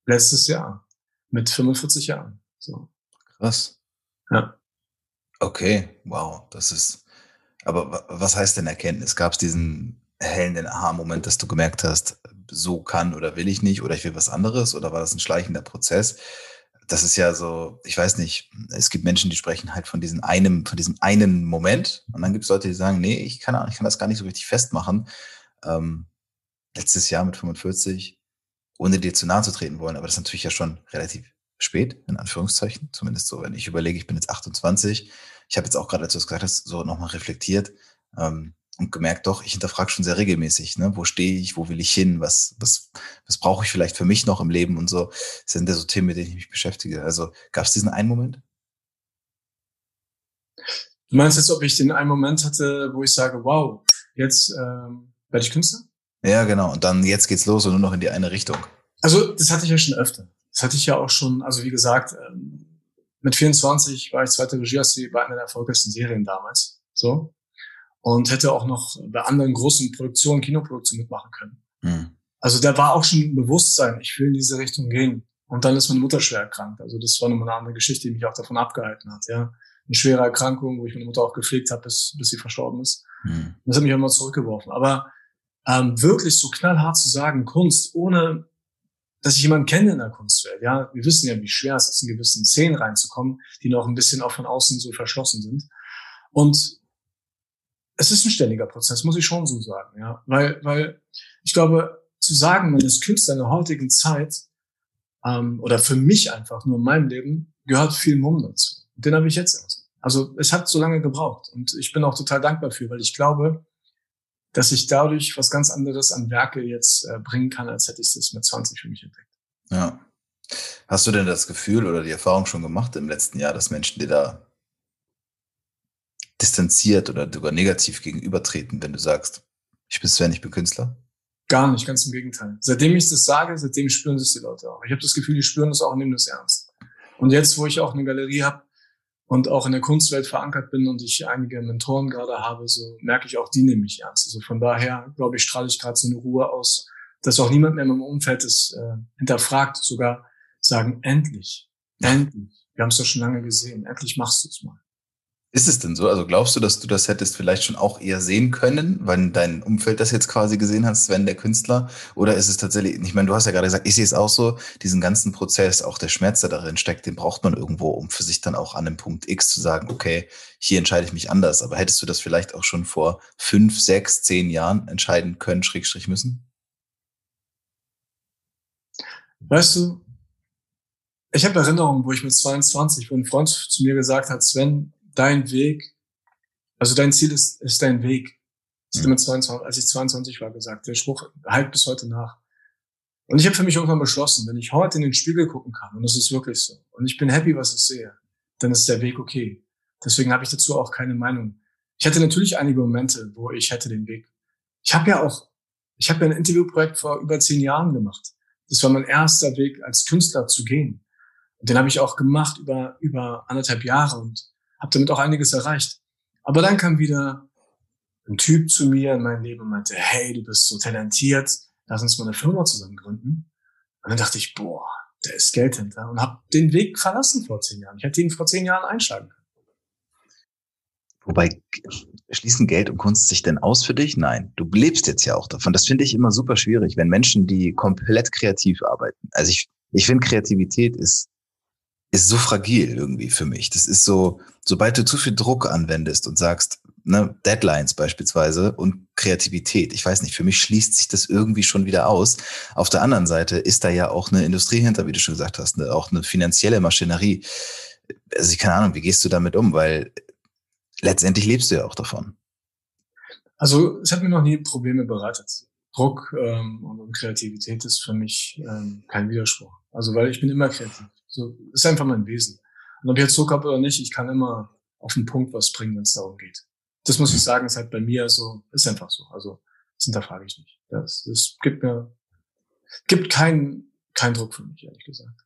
letztes 0.07 0.47
Jahr 0.47 0.87
mit 1.31 1.51
45 1.51 2.07
Jahren. 2.09 2.41
So. 2.59 2.89
Krass. 3.37 3.79
Ja. 4.31 4.59
Okay, 5.41 6.01
wow, 6.05 6.49
das 6.51 6.73
ist 6.73 7.05
aber 7.69 8.07
was 8.09 8.35
heißt 8.35 8.57
denn 8.57 8.67
Erkenntnis? 8.67 9.15
Gab 9.15 9.33
es 9.33 9.39
diesen 9.39 10.01
hellen 10.19 10.67
Aha-Moment, 10.67 11.27
dass 11.27 11.37
du 11.37 11.47
gemerkt 11.47 11.85
hast, 11.85 12.19
so 12.51 12.83
kann 12.83 13.13
oder 13.13 13.37
will 13.37 13.47
ich 13.47 13.63
nicht 13.63 13.83
oder 13.83 13.95
ich 13.95 14.05
will 14.05 14.15
was 14.15 14.31
anderes 14.31 14.75
oder 14.75 14.91
war 14.91 15.01
das 15.01 15.15
ein 15.15 15.21
schleichender 15.21 15.61
Prozess? 15.61 16.17
Das 16.87 17.03
ist 17.03 17.17
ja 17.17 17.35
so, 17.35 17.79
ich 17.85 17.99
weiß 17.99 18.17
nicht, 18.17 18.51
es 18.71 18.89
gibt 18.89 19.05
Menschen, 19.05 19.29
die 19.29 19.37
sprechen 19.37 19.75
halt 19.75 19.87
von 19.87 20.01
diesem 20.01 20.25
einem, 20.25 20.65
von 20.65 20.79
diesem 20.79 20.97
einen 21.01 21.45
Moment 21.45 22.07
und 22.11 22.23
dann 22.23 22.33
gibt 22.33 22.45
es 22.45 22.49
Leute, 22.49 22.69
die 22.69 22.75
sagen, 22.75 23.03
nee, 23.03 23.17
ich 23.17 23.41
kann, 23.41 23.55
ich 23.69 23.77
kann 23.77 23.85
das 23.85 23.99
gar 23.99 24.07
nicht 24.07 24.19
so 24.19 24.25
richtig 24.25 24.47
festmachen. 24.47 25.07
Ähm, 25.63 26.07
letztes 26.75 27.11
Jahr 27.11 27.27
mit 27.27 27.37
45, 27.37 28.19
ohne 28.79 28.99
dir 28.99 29.13
zu 29.13 29.27
nahe 29.27 29.43
zu 29.43 29.53
treten 29.53 29.79
wollen, 29.79 29.97
aber 29.97 30.07
das 30.07 30.15
ist 30.15 30.25
natürlich 30.25 30.45
ja 30.45 30.51
schon 30.51 30.81
relativ 30.91 31.27
spät, 31.59 32.03
in 32.07 32.17
Anführungszeichen, 32.17 32.89
zumindest 32.93 33.27
so, 33.27 33.43
wenn 33.43 33.53
ich 33.53 33.67
überlege, 33.67 33.99
ich 33.99 34.07
bin 34.07 34.17
jetzt 34.17 34.31
28, 34.31 35.13
ich 35.49 35.57
habe 35.57 35.65
jetzt 35.65 35.77
auch 35.77 35.89
gerade, 35.89 36.05
als 36.05 36.13
du 36.13 36.19
es 36.19 36.27
gesagt 36.27 36.43
hast, 36.43 36.69
so 36.69 36.85
nochmal 36.85 37.09
reflektiert 37.09 37.73
ähm, 38.17 38.55
und 38.77 38.93
gemerkt, 38.93 39.27
doch, 39.27 39.43
ich 39.43 39.53
hinterfrage 39.53 39.91
schon 39.91 40.05
sehr 40.05 40.19
regelmäßig, 40.19 40.79
ne? 40.79 40.93
wo 40.95 41.05
stehe 41.05 41.41
ich, 41.41 41.57
wo 41.57 41.69
will 41.69 41.81
ich 41.81 41.91
hin, 41.91 42.21
was, 42.21 42.55
was, 42.61 42.91
was 43.27 43.39
brauche 43.39 43.65
ich 43.65 43.71
vielleicht 43.71 43.97
für 43.97 44.05
mich 44.05 44.27
noch 44.27 44.41
im 44.41 44.51
Leben 44.51 44.77
und 44.77 44.89
so. 44.89 45.07
Das 45.07 45.43
sind 45.47 45.69
ja 45.69 45.75
so 45.75 45.85
Themen, 45.85 46.09
mit 46.09 46.17
denen 46.17 46.29
ich 46.29 46.35
mich 46.35 46.51
beschäftige. 46.51 47.03
Also 47.03 47.33
gab 47.51 47.65
es 47.65 47.73
diesen 47.73 47.89
einen 47.89 48.09
Moment? 48.09 48.41
Du 51.11 51.17
meinst 51.17 51.39
jetzt, 51.39 51.51
ob 51.51 51.63
ich 51.63 51.77
den 51.77 51.91
einen 51.91 52.09
Moment 52.09 52.45
hatte, 52.45 52.91
wo 52.93 53.03
ich 53.03 53.15
sage, 53.15 53.43
wow, 53.43 53.81
jetzt 54.15 54.51
ähm, 54.51 55.15
werde 55.31 55.47
ich 55.47 55.53
Künstler? 55.53 55.81
Ja, 56.23 56.45
genau. 56.45 56.73
Und 56.73 56.85
dann 56.85 57.05
jetzt 57.05 57.29
geht's 57.29 57.47
los 57.47 57.65
und 57.65 57.73
nur 57.73 57.81
noch 57.81 57.95
in 57.95 58.01
die 58.01 58.11
eine 58.11 58.31
Richtung. 58.31 58.59
Also 59.01 59.33
das 59.33 59.51
hatte 59.51 59.65
ich 59.65 59.71
ja 59.71 59.79
schon 59.79 59.95
öfter. 59.95 60.29
Das 60.53 60.63
hatte 60.63 60.77
ich 60.77 60.87
ja 60.87 60.97
auch 60.97 61.09
schon, 61.09 61.43
also 61.43 61.63
wie 61.63 61.71
gesagt, 61.71 62.15
ähm, 62.29 62.68
mit 63.21 63.35
24 63.35 64.13
war 64.13 64.23
ich 64.23 64.31
zweite 64.31 64.59
Regieassistent 64.59 65.13
bei 65.13 65.25
einer 65.25 65.35
der 65.35 65.45
erfolgreichsten 65.45 65.91
Serien 65.91 66.25
damals. 66.25 66.81
So. 66.95 67.35
Und 68.01 68.31
hätte 68.31 68.53
auch 68.53 68.67
noch 68.67 68.97
bei 69.09 69.21
anderen 69.23 69.55
großen 69.55 69.93
Produktionen, 69.93 70.41
Kinoproduktionen 70.41 71.03
mitmachen 71.03 71.31
können. 71.31 71.63
Mhm. 71.83 72.17
Also 72.41 72.61
da 72.61 72.77
war 72.79 72.95
auch 72.95 73.05
schon 73.05 73.21
ein 73.21 73.35
Bewusstsein, 73.35 74.01
ich 74.01 74.17
will 74.19 74.29
in 74.29 74.35
diese 74.35 74.59
Richtung 74.59 74.89
gehen. 74.89 75.27
Und 75.47 75.65
dann 75.65 75.77
ist 75.77 75.89
meine 75.89 76.01
Mutter 76.01 76.21
schwer 76.21 76.41
erkrankt. 76.41 76.81
Also 76.81 76.99
das 76.99 77.19
war 77.21 77.29
nochmal 77.29 77.49
eine 77.49 77.59
andere 77.59 77.75
Geschichte, 77.75 78.09
die 78.09 78.15
mich 78.15 78.25
auch 78.25 78.35
davon 78.35 78.57
abgehalten 78.57 79.13
hat. 79.13 79.25
Ja, 79.29 79.53
eine 79.89 79.95
schwere 79.95 80.23
Erkrankung, 80.23 80.79
wo 80.79 80.87
ich 80.87 80.95
meine 80.95 81.07
Mutter 81.07 81.23
auch 81.23 81.33
gepflegt 81.33 81.71
habe, 81.71 81.83
bis, 81.83 82.15
bis 82.19 82.29
sie 82.29 82.37
verstorben 82.37 82.81
ist. 82.81 83.05
Mhm. 83.25 83.57
Das 83.65 83.77
hat 83.77 83.83
mich 83.83 83.93
immer 83.93 84.09
zurückgeworfen. 84.09 84.71
Aber 84.71 85.11
ähm, 85.67 86.01
wirklich 86.01 86.39
so 86.39 86.49
knallhart 86.51 86.97
zu 86.97 87.09
sagen, 87.09 87.45
Kunst 87.45 87.95
ohne 87.95 88.45
dass 89.23 89.37
ich 89.37 89.43
jemanden 89.43 89.67
kenne 89.67 89.93
in 89.93 89.99
der 89.99 90.11
Kunstwelt. 90.11 90.63
Ja, 90.63 90.91
wir 90.93 91.05
wissen 91.05 91.29
ja, 91.29 91.41
wie 91.41 91.49
schwer 91.49 91.77
es 91.77 91.89
ist, 91.89 92.03
in 92.03 92.09
gewissen 92.09 92.45
Szenen 92.45 92.77
reinzukommen, 92.77 93.41
die 93.63 93.69
noch 93.69 93.87
ein 93.87 93.95
bisschen 93.95 94.23
auch 94.23 94.33
von 94.33 94.47
außen 94.47 94.79
so 94.79 94.93
verschlossen 94.93 95.43
sind. 95.43 95.69
Und 96.31 96.79
es 97.97 98.11
ist 98.11 98.25
ein 98.25 98.31
ständiger 98.31 98.67
Prozess, 98.67 99.03
muss 99.05 99.17
ich 99.17 99.27
schon 99.27 99.47
so 99.47 99.61
sagen. 99.61 99.99
Ja, 99.99 100.23
weil, 100.27 100.61
weil 100.63 101.03
ich 101.43 101.53
glaube, 101.53 102.01
zu 102.21 102.35
sagen, 102.35 102.73
man 102.73 102.81
ist 102.81 103.05
Künstler 103.05 103.35
in 103.35 103.41
der 103.41 103.51
heutigen 103.51 103.91
Zeit 103.91 104.35
ähm, 105.25 105.61
oder 105.61 105.79
für 105.79 105.97
mich 105.97 106.33
einfach 106.33 106.65
nur 106.65 106.79
in 106.79 106.85
meinem 106.85 107.09
Leben 107.09 107.55
gehört 107.67 107.95
viel 107.95 108.17
Mumm 108.17 108.43
dazu. 108.43 108.77
Den 108.97 109.15
habe 109.15 109.29
ich 109.29 109.35
jetzt 109.35 109.61
erst. 109.61 109.89
Also 110.01 110.35
es 110.39 110.53
hat 110.53 110.69
so 110.69 110.81
lange 110.81 111.01
gebraucht 111.01 111.51
und 111.53 111.75
ich 111.79 111.93
bin 111.93 112.05
auch 112.05 112.17
total 112.17 112.41
dankbar 112.41 112.71
für, 112.71 112.89
weil 112.89 113.01
ich 113.01 113.15
glaube, 113.15 113.65
dass 114.53 114.73
ich 114.73 114.87
dadurch 114.87 115.37
was 115.37 115.51
ganz 115.51 115.71
anderes 115.71 116.13
an 116.13 116.31
Werke 116.31 116.63
jetzt 116.63 117.05
äh, 117.05 117.19
bringen 117.19 117.51
kann, 117.51 117.69
als 117.69 117.89
hätte 117.89 118.01
ich 118.01 118.15
es 118.15 118.33
mit 118.33 118.45
20 118.45 118.81
für 118.81 118.89
mich 118.89 119.03
entdeckt. 119.03 119.29
Ja. 119.71 120.01
Hast 120.87 121.07
du 121.07 121.11
denn 121.11 121.27
das 121.27 121.47
Gefühl 121.47 121.87
oder 121.87 122.03
die 122.03 122.11
Erfahrung 122.11 122.47
schon 122.47 122.63
gemacht 122.63 122.97
im 122.97 123.09
letzten 123.09 123.39
Jahr, 123.39 123.53
dass 123.53 123.71
Menschen 123.71 124.01
dir 124.01 124.09
da 124.09 124.47
distanziert 126.41 127.11
oder 127.11 127.31
sogar 127.31 127.53
negativ 127.53 128.03
gegenübertreten, 128.03 128.83
wenn 128.83 128.93
du 128.93 128.99
sagst, 128.99 129.43
ich 129.89 130.01
bin 130.01 130.09
Sven, 130.09 130.33
ich 130.33 130.41
bin 130.41 130.51
Künstler? 130.51 130.97
Gar 131.49 131.73
nicht, 131.73 131.87
ganz 131.87 132.07
im 132.07 132.13
Gegenteil. 132.13 132.59
Seitdem 132.61 132.95
ich 132.97 133.09
das 133.09 133.25
sage, 133.25 133.57
seitdem 133.57 133.89
spüren 133.89 134.17
das 134.17 134.33
die 134.33 134.41
Leute 134.41 134.71
auch. 134.71 134.83
Ich 134.85 134.91
habe 134.91 135.01
das 135.01 135.15
Gefühl, 135.15 135.35
die 135.35 135.43
spüren 135.43 135.71
das 135.71 135.81
auch 135.81 135.93
und 135.93 135.99
nehmen 135.99 136.13
das 136.13 136.27
ernst. 136.27 136.75
Und 137.19 137.31
jetzt, 137.31 137.57
wo 137.59 137.67
ich 137.67 137.81
auch 137.81 137.95
eine 137.95 138.05
Galerie 138.05 138.43
habe, 138.43 138.63
und 139.29 139.49
auch 139.49 139.67
in 139.67 139.73
der 139.73 139.83
Kunstwelt 139.83 140.27
verankert 140.27 140.71
bin 140.71 140.89
und 140.89 141.03
ich 141.03 141.29
einige 141.29 141.61
Mentoren 141.61 142.09
gerade 142.09 142.39
habe, 142.39 142.67
so 142.67 142.97
merke 143.03 143.27
ich 143.27 143.37
auch, 143.37 143.51
die 143.51 143.63
nehmen 143.63 143.83
mich 143.83 144.01
ernst. 144.03 144.27
Also 144.27 144.41
von 144.41 144.59
daher, 144.59 145.13
glaube 145.17 145.37
ich, 145.37 145.43
strahle 145.43 145.67
ich 145.69 145.79
gerade 145.79 145.97
so 145.97 146.09
eine 146.09 146.17
Ruhe 146.17 146.51
aus, 146.51 146.89
dass 147.23 147.39
auch 147.39 147.51
niemand 147.51 147.75
mehr 147.75 147.83
in 147.83 147.91
meinem 147.91 148.03
Umfeld 148.03 148.43
es 148.43 148.75
äh, 148.77 148.97
hinterfragt, 149.19 149.77
sogar 149.77 150.25
sagen, 150.61 151.01
endlich, 151.03 151.71
endlich. 152.01 152.67
Wir 152.75 152.83
haben 152.83 152.89
es 152.91 152.97
doch 152.97 153.05
schon 153.05 153.21
lange 153.21 153.43
gesehen, 153.43 153.85
endlich 153.85 154.17
machst 154.17 154.45
du 154.45 154.49
es 154.49 154.63
mal. 154.63 154.81
Ist 155.51 155.67
es 155.67 155.79
denn 155.79 155.97
so? 155.97 156.07
Also 156.11 156.27
glaubst 156.27 156.55
du, 156.57 156.61
dass 156.61 156.79
du 156.79 156.87
das 156.87 157.09
hättest 157.09 157.35
vielleicht 157.35 157.65
schon 157.65 157.77
auch 157.77 158.03
eher 158.03 158.21
sehen 158.21 158.51
können, 158.51 158.99
weil 159.01 159.31
dein 159.31 159.63
Umfeld 159.63 159.99
das 159.99 160.11
jetzt 160.11 160.29
quasi 160.29 160.59
gesehen 160.59 160.85
hat, 160.85 160.99
Sven, 160.99 161.25
der 161.25 161.37
Künstler? 161.37 161.89
Oder 162.15 162.35
ist 162.35 162.51
es 162.51 162.59
tatsächlich, 162.59 163.01
ich 163.01 163.15
meine, 163.15 163.29
du 163.29 163.35
hast 163.35 163.47
ja 163.47 163.53
gerade 163.53 163.67
gesagt, 163.67 163.89
ich 163.89 163.95
sehe 163.95 164.05
es 164.05 164.13
auch 164.13 164.29
so, 164.29 164.59
diesen 164.83 165.01
ganzen 165.01 165.33
Prozess, 165.33 165.81
auch 165.81 165.97
der 165.97 166.09
Schmerz, 166.09 166.43
der 166.43 166.51
darin 166.51 166.77
steckt, 166.77 167.07
den 167.07 167.17
braucht 167.17 167.45
man 167.45 167.55
irgendwo, 167.55 167.89
um 167.89 168.11
für 168.11 168.25
sich 168.25 168.43
dann 168.43 168.55
auch 168.55 168.75
an 168.75 168.85
dem 168.85 168.99
Punkt 168.99 169.27
X 169.27 169.49
zu 169.49 169.63
sagen, 169.63 169.89
okay, 169.91 170.29
hier 170.59 170.77
entscheide 170.79 171.07
ich 171.07 171.15
mich 171.15 171.31
anders. 171.31 171.63
Aber 171.63 171.77
hättest 171.77 172.03
du 172.03 172.07
das 172.07 172.21
vielleicht 172.21 172.55
auch 172.55 172.65
schon 172.65 172.85
vor 172.85 173.23
fünf, 173.39 173.81
sechs, 173.81 174.23
zehn 174.23 174.51
Jahren 174.51 174.87
entscheiden 174.89 175.39
können, 175.39 175.63
Schrägstrich 175.63 176.09
müssen? 176.09 176.45
Weißt 179.41 179.77
du, 179.77 180.05
ich 181.33 181.45
habe 181.45 181.59
Erinnerungen, 181.59 182.05
wo 182.05 182.13
ich 182.13 182.23
mit 182.23 182.35
22, 182.35 183.11
wo 183.11 183.15
ein 183.15 183.25
Freund 183.25 183.49
zu 183.49 183.83
mir 183.83 183.95
gesagt 183.95 184.29
hat, 184.29 184.43
Sven, 184.43 184.93
dein 185.19 185.51
Weg, 185.51 185.95
also 186.79 186.95
dein 186.95 187.13
Ziel 187.13 187.33
ist, 187.33 187.61
ist 187.63 187.83
dein 187.83 188.03
Weg. 188.03 188.39
Das 188.93 189.03
mhm. 189.03 189.11
mit 189.11 189.21
22, 189.21 189.67
als 189.67 189.79
ich 189.79 189.87
22 189.89 190.41
war, 190.41 190.51
gesagt. 190.51 190.87
Der 190.87 190.95
Spruch 190.95 191.31
halt 191.47 191.73
bis 191.73 191.87
heute 191.87 192.09
nach. 192.09 192.39
Und 193.27 193.39
ich 193.39 193.47
habe 193.47 193.55
für 193.55 193.63
mich 193.63 193.77
irgendwann 193.77 193.99
beschlossen, 193.99 194.47
wenn 194.49 194.57
ich 194.57 194.73
heute 194.73 194.97
in 194.97 195.03
den 195.03 195.13
Spiegel 195.13 195.47
gucken 195.47 195.73
kann, 195.73 195.95
und 195.97 196.03
das 196.03 196.17
ist 196.17 196.33
wirklich 196.33 196.63
so, 196.63 196.75
und 196.93 197.05
ich 197.07 197.19
bin 197.19 197.29
happy, 197.29 197.55
was 197.55 197.75
ich 197.75 197.85
sehe, 197.85 198.17
dann 198.59 198.73
ist 198.73 198.89
der 198.89 199.03
Weg 199.03 199.19
okay. 199.19 199.65
Deswegen 200.03 200.33
habe 200.33 200.45
ich 200.45 200.51
dazu 200.51 200.81
auch 200.81 200.91
keine 200.91 201.15
Meinung. 201.15 201.61
Ich 201.99 202.07
hatte 202.07 202.21
natürlich 202.21 202.57
einige 202.57 202.81
Momente, 202.81 203.31
wo 203.35 203.51
ich 203.51 203.71
hätte 203.71 203.89
den 203.89 204.07
Weg. 204.07 204.33
Ich 204.83 204.95
habe 204.95 205.11
ja 205.11 205.23
auch, 205.23 205.49
ich 205.97 206.09
habe 206.09 206.25
ja 206.25 206.31
ein 206.31 206.37
Interviewprojekt 206.39 206.97
vor 206.97 207.21
über 207.21 207.39
zehn 207.41 207.61
Jahren 207.61 207.93
gemacht. 207.93 208.33
Das 208.69 208.83
war 208.83 208.91
mein 208.91 209.05
erster 209.05 209.57
Weg 209.57 209.83
als 209.83 210.07
Künstler 210.07 210.47
zu 210.47 210.65
gehen. 210.65 211.05
Und 211.59 211.69
den 211.69 211.77
habe 211.77 211.89
ich 211.89 212.01
auch 212.01 212.17
gemacht 212.17 212.59
über 212.59 212.97
über 213.01 213.45
anderthalb 213.51 213.85
Jahre 213.85 214.21
und 214.21 214.49
habe 214.79 214.91
damit 214.93 215.11
auch 215.11 215.19
einiges 215.19 215.53
erreicht. 215.53 216.01
Aber 216.43 216.63
dann 216.63 216.77
kam 216.77 216.99
wieder 216.99 217.49
ein 218.29 218.37
Typ 218.37 218.71
zu 218.71 218.89
mir 218.89 219.15
in 219.15 219.23
mein 219.23 219.43
Leben 219.43 219.63
und 219.63 219.71
meinte, 219.71 219.95
hey, 219.95 220.33
du 220.33 220.43
bist 220.43 220.69
so 220.69 220.79
talentiert, 220.79 221.51
lass 221.87 222.03
uns 222.03 222.19
mal 222.19 222.27
eine 222.27 222.35
Firma 222.35 222.65
zusammen 222.65 222.97
gründen. 222.97 223.51
Und 224.03 224.11
dann 224.11 224.19
dachte 224.19 224.39
ich, 224.39 224.55
boah, 224.55 224.87
da 225.23 225.33
ist 225.33 225.53
Geld 225.53 225.77
hinter 225.77 226.11
und 226.11 226.21
habe 226.21 226.39
den 226.53 226.73
Weg 226.73 226.99
verlassen 226.99 227.45
vor 227.45 227.61
zehn 227.61 227.81
Jahren. 227.81 227.99
Ich 227.99 228.05
hätte 228.05 228.21
ihn 228.21 228.31
vor 228.31 228.47
zehn 228.47 228.65
Jahren 228.65 228.85
einschlagen 228.85 229.29
können. 229.29 229.39
Wobei, 231.25 231.63
schließen 232.31 232.67
Geld 232.67 232.89
und 232.89 232.97
Kunst 232.97 233.29
sich 233.29 233.43
denn 233.43 233.59
aus 233.59 233.85
für 233.85 233.93
dich? 233.93 234.17
Nein, 234.17 234.53
du 234.57 234.65
lebst 234.73 235.07
jetzt 235.07 235.27
ja 235.27 235.37
auch 235.37 235.47
davon. 235.47 235.75
Das 235.75 235.87
finde 235.87 236.05
ich 236.05 236.15
immer 236.15 236.31
super 236.31 236.57
schwierig, 236.57 236.97
wenn 236.97 237.09
Menschen, 237.09 237.47
die 237.47 237.75
komplett 237.75 238.33
kreativ 238.33 238.83
arbeiten. 238.83 239.29
Also 239.33 239.51
ich, 239.51 239.69
ich 239.93 240.07
finde, 240.07 240.27
Kreativität 240.27 240.97
ist 240.97 241.29
ist 242.11 242.29
so 242.29 242.37
fragil 242.37 242.97
irgendwie 242.97 243.31
für 243.31 243.45
mich. 243.45 243.71
Das 243.71 243.87
ist 243.87 244.05
so, 244.05 244.41
sobald 244.65 244.97
du 244.97 245.05
zu 245.05 245.17
viel 245.17 245.35
Druck 245.35 245.71
anwendest 245.71 246.27
und 246.27 246.39
sagst, 246.39 246.81
ne, 247.05 247.35
Deadlines 247.45 247.95
beispielsweise 247.95 248.73
und 248.73 249.07
Kreativität, 249.17 249.93
ich 249.93 250.05
weiß 250.05 250.23
nicht, 250.23 250.35
für 250.35 250.45
mich 250.45 250.59
schließt 250.59 250.95
sich 250.95 251.09
das 251.09 251.27
irgendwie 251.27 251.63
schon 251.63 251.87
wieder 251.87 252.09
aus. 252.09 252.39
Auf 252.75 252.89
der 252.89 253.03
anderen 253.03 253.27
Seite 253.27 253.59
ist 253.59 253.85
da 253.85 253.91
ja 253.91 254.11
auch 254.11 254.31
eine 254.31 254.45
Industrie 254.45 254.81
hinter, 254.81 255.07
wie 255.07 255.13
du 255.13 255.19
schon 255.19 255.35
gesagt 255.35 255.59
hast, 255.59 255.77
ne, 255.77 255.93
auch 255.93 256.11
eine 256.11 256.23
finanzielle 256.23 256.81
Maschinerie. 256.81 257.45
Also 258.37 258.53
ich 258.53 258.59
keine 258.59 258.75
Ahnung, 258.75 258.95
wie 258.95 259.01
gehst 259.01 259.25
du 259.25 259.29
damit 259.29 259.57
um? 259.57 259.73
Weil 259.73 260.13
letztendlich 261.01 261.47
lebst 261.47 261.71
du 261.71 261.77
ja 261.77 261.85
auch 261.85 261.95
davon. 261.95 262.37
Also 263.59 264.01
es 264.01 264.13
hat 264.13 264.23
mir 264.23 264.29
noch 264.29 264.43
nie 264.43 264.59
Probleme 264.59 265.05
bereitet. 265.05 265.67
Druck 265.95 266.33
ähm, 266.39 266.85
und 266.85 267.13
Kreativität 267.13 267.85
ist 267.85 268.03
für 268.03 268.15
mich 268.15 268.63
ähm, 268.65 269.03
kein 269.09 269.29
Widerspruch. 269.29 269.73
Also 269.91 270.15
weil 270.15 270.31
ich 270.31 270.41
bin 270.41 270.49
immer 270.49 270.69
kreativ. 270.69 271.07
So 271.29 271.57
ist 271.73 271.87
einfach 271.87 272.05
mein 272.05 272.27
Wesen. 272.27 272.59
Und 273.03 273.11
ob 273.11 273.19
ich 273.19 273.25
jetzt 273.25 273.39
Druck 273.39 273.53
habe 273.53 273.69
oder 273.69 273.79
nicht, 273.79 274.01
ich 274.01 274.13
kann 274.13 274.29
immer 274.29 274.75
auf 274.99 275.15
den 275.15 275.27
Punkt 275.27 275.53
was 275.53 275.73
bringen, 275.73 275.95
wenn 275.95 276.03
es 276.03 276.15
darum 276.15 276.37
geht. 276.37 276.65
Das 277.05 277.19
muss 277.19 277.33
ich 277.33 277.43
sagen, 277.43 277.67
ist 277.67 277.77
halt 277.77 277.91
bei 277.91 278.01
mir 278.01 278.29
so, 278.29 278.65
ist 278.73 278.89
einfach 278.89 279.11
so. 279.11 279.25
Also 279.31 279.61
das 279.97 280.07
hinterfrage 280.07 280.45
ich 280.47 280.59
nicht. 280.59 280.81
Das, 280.89 281.25
das 281.25 281.57
gibt 281.63 281.83
mir, 281.83 282.13
gibt 283.07 283.31
keinen 283.31 283.89
keinen 284.19 284.35
Druck 284.35 284.55
für 284.55 284.65
mich, 284.65 284.83
ehrlich 284.83 285.05
gesagt. 285.05 285.45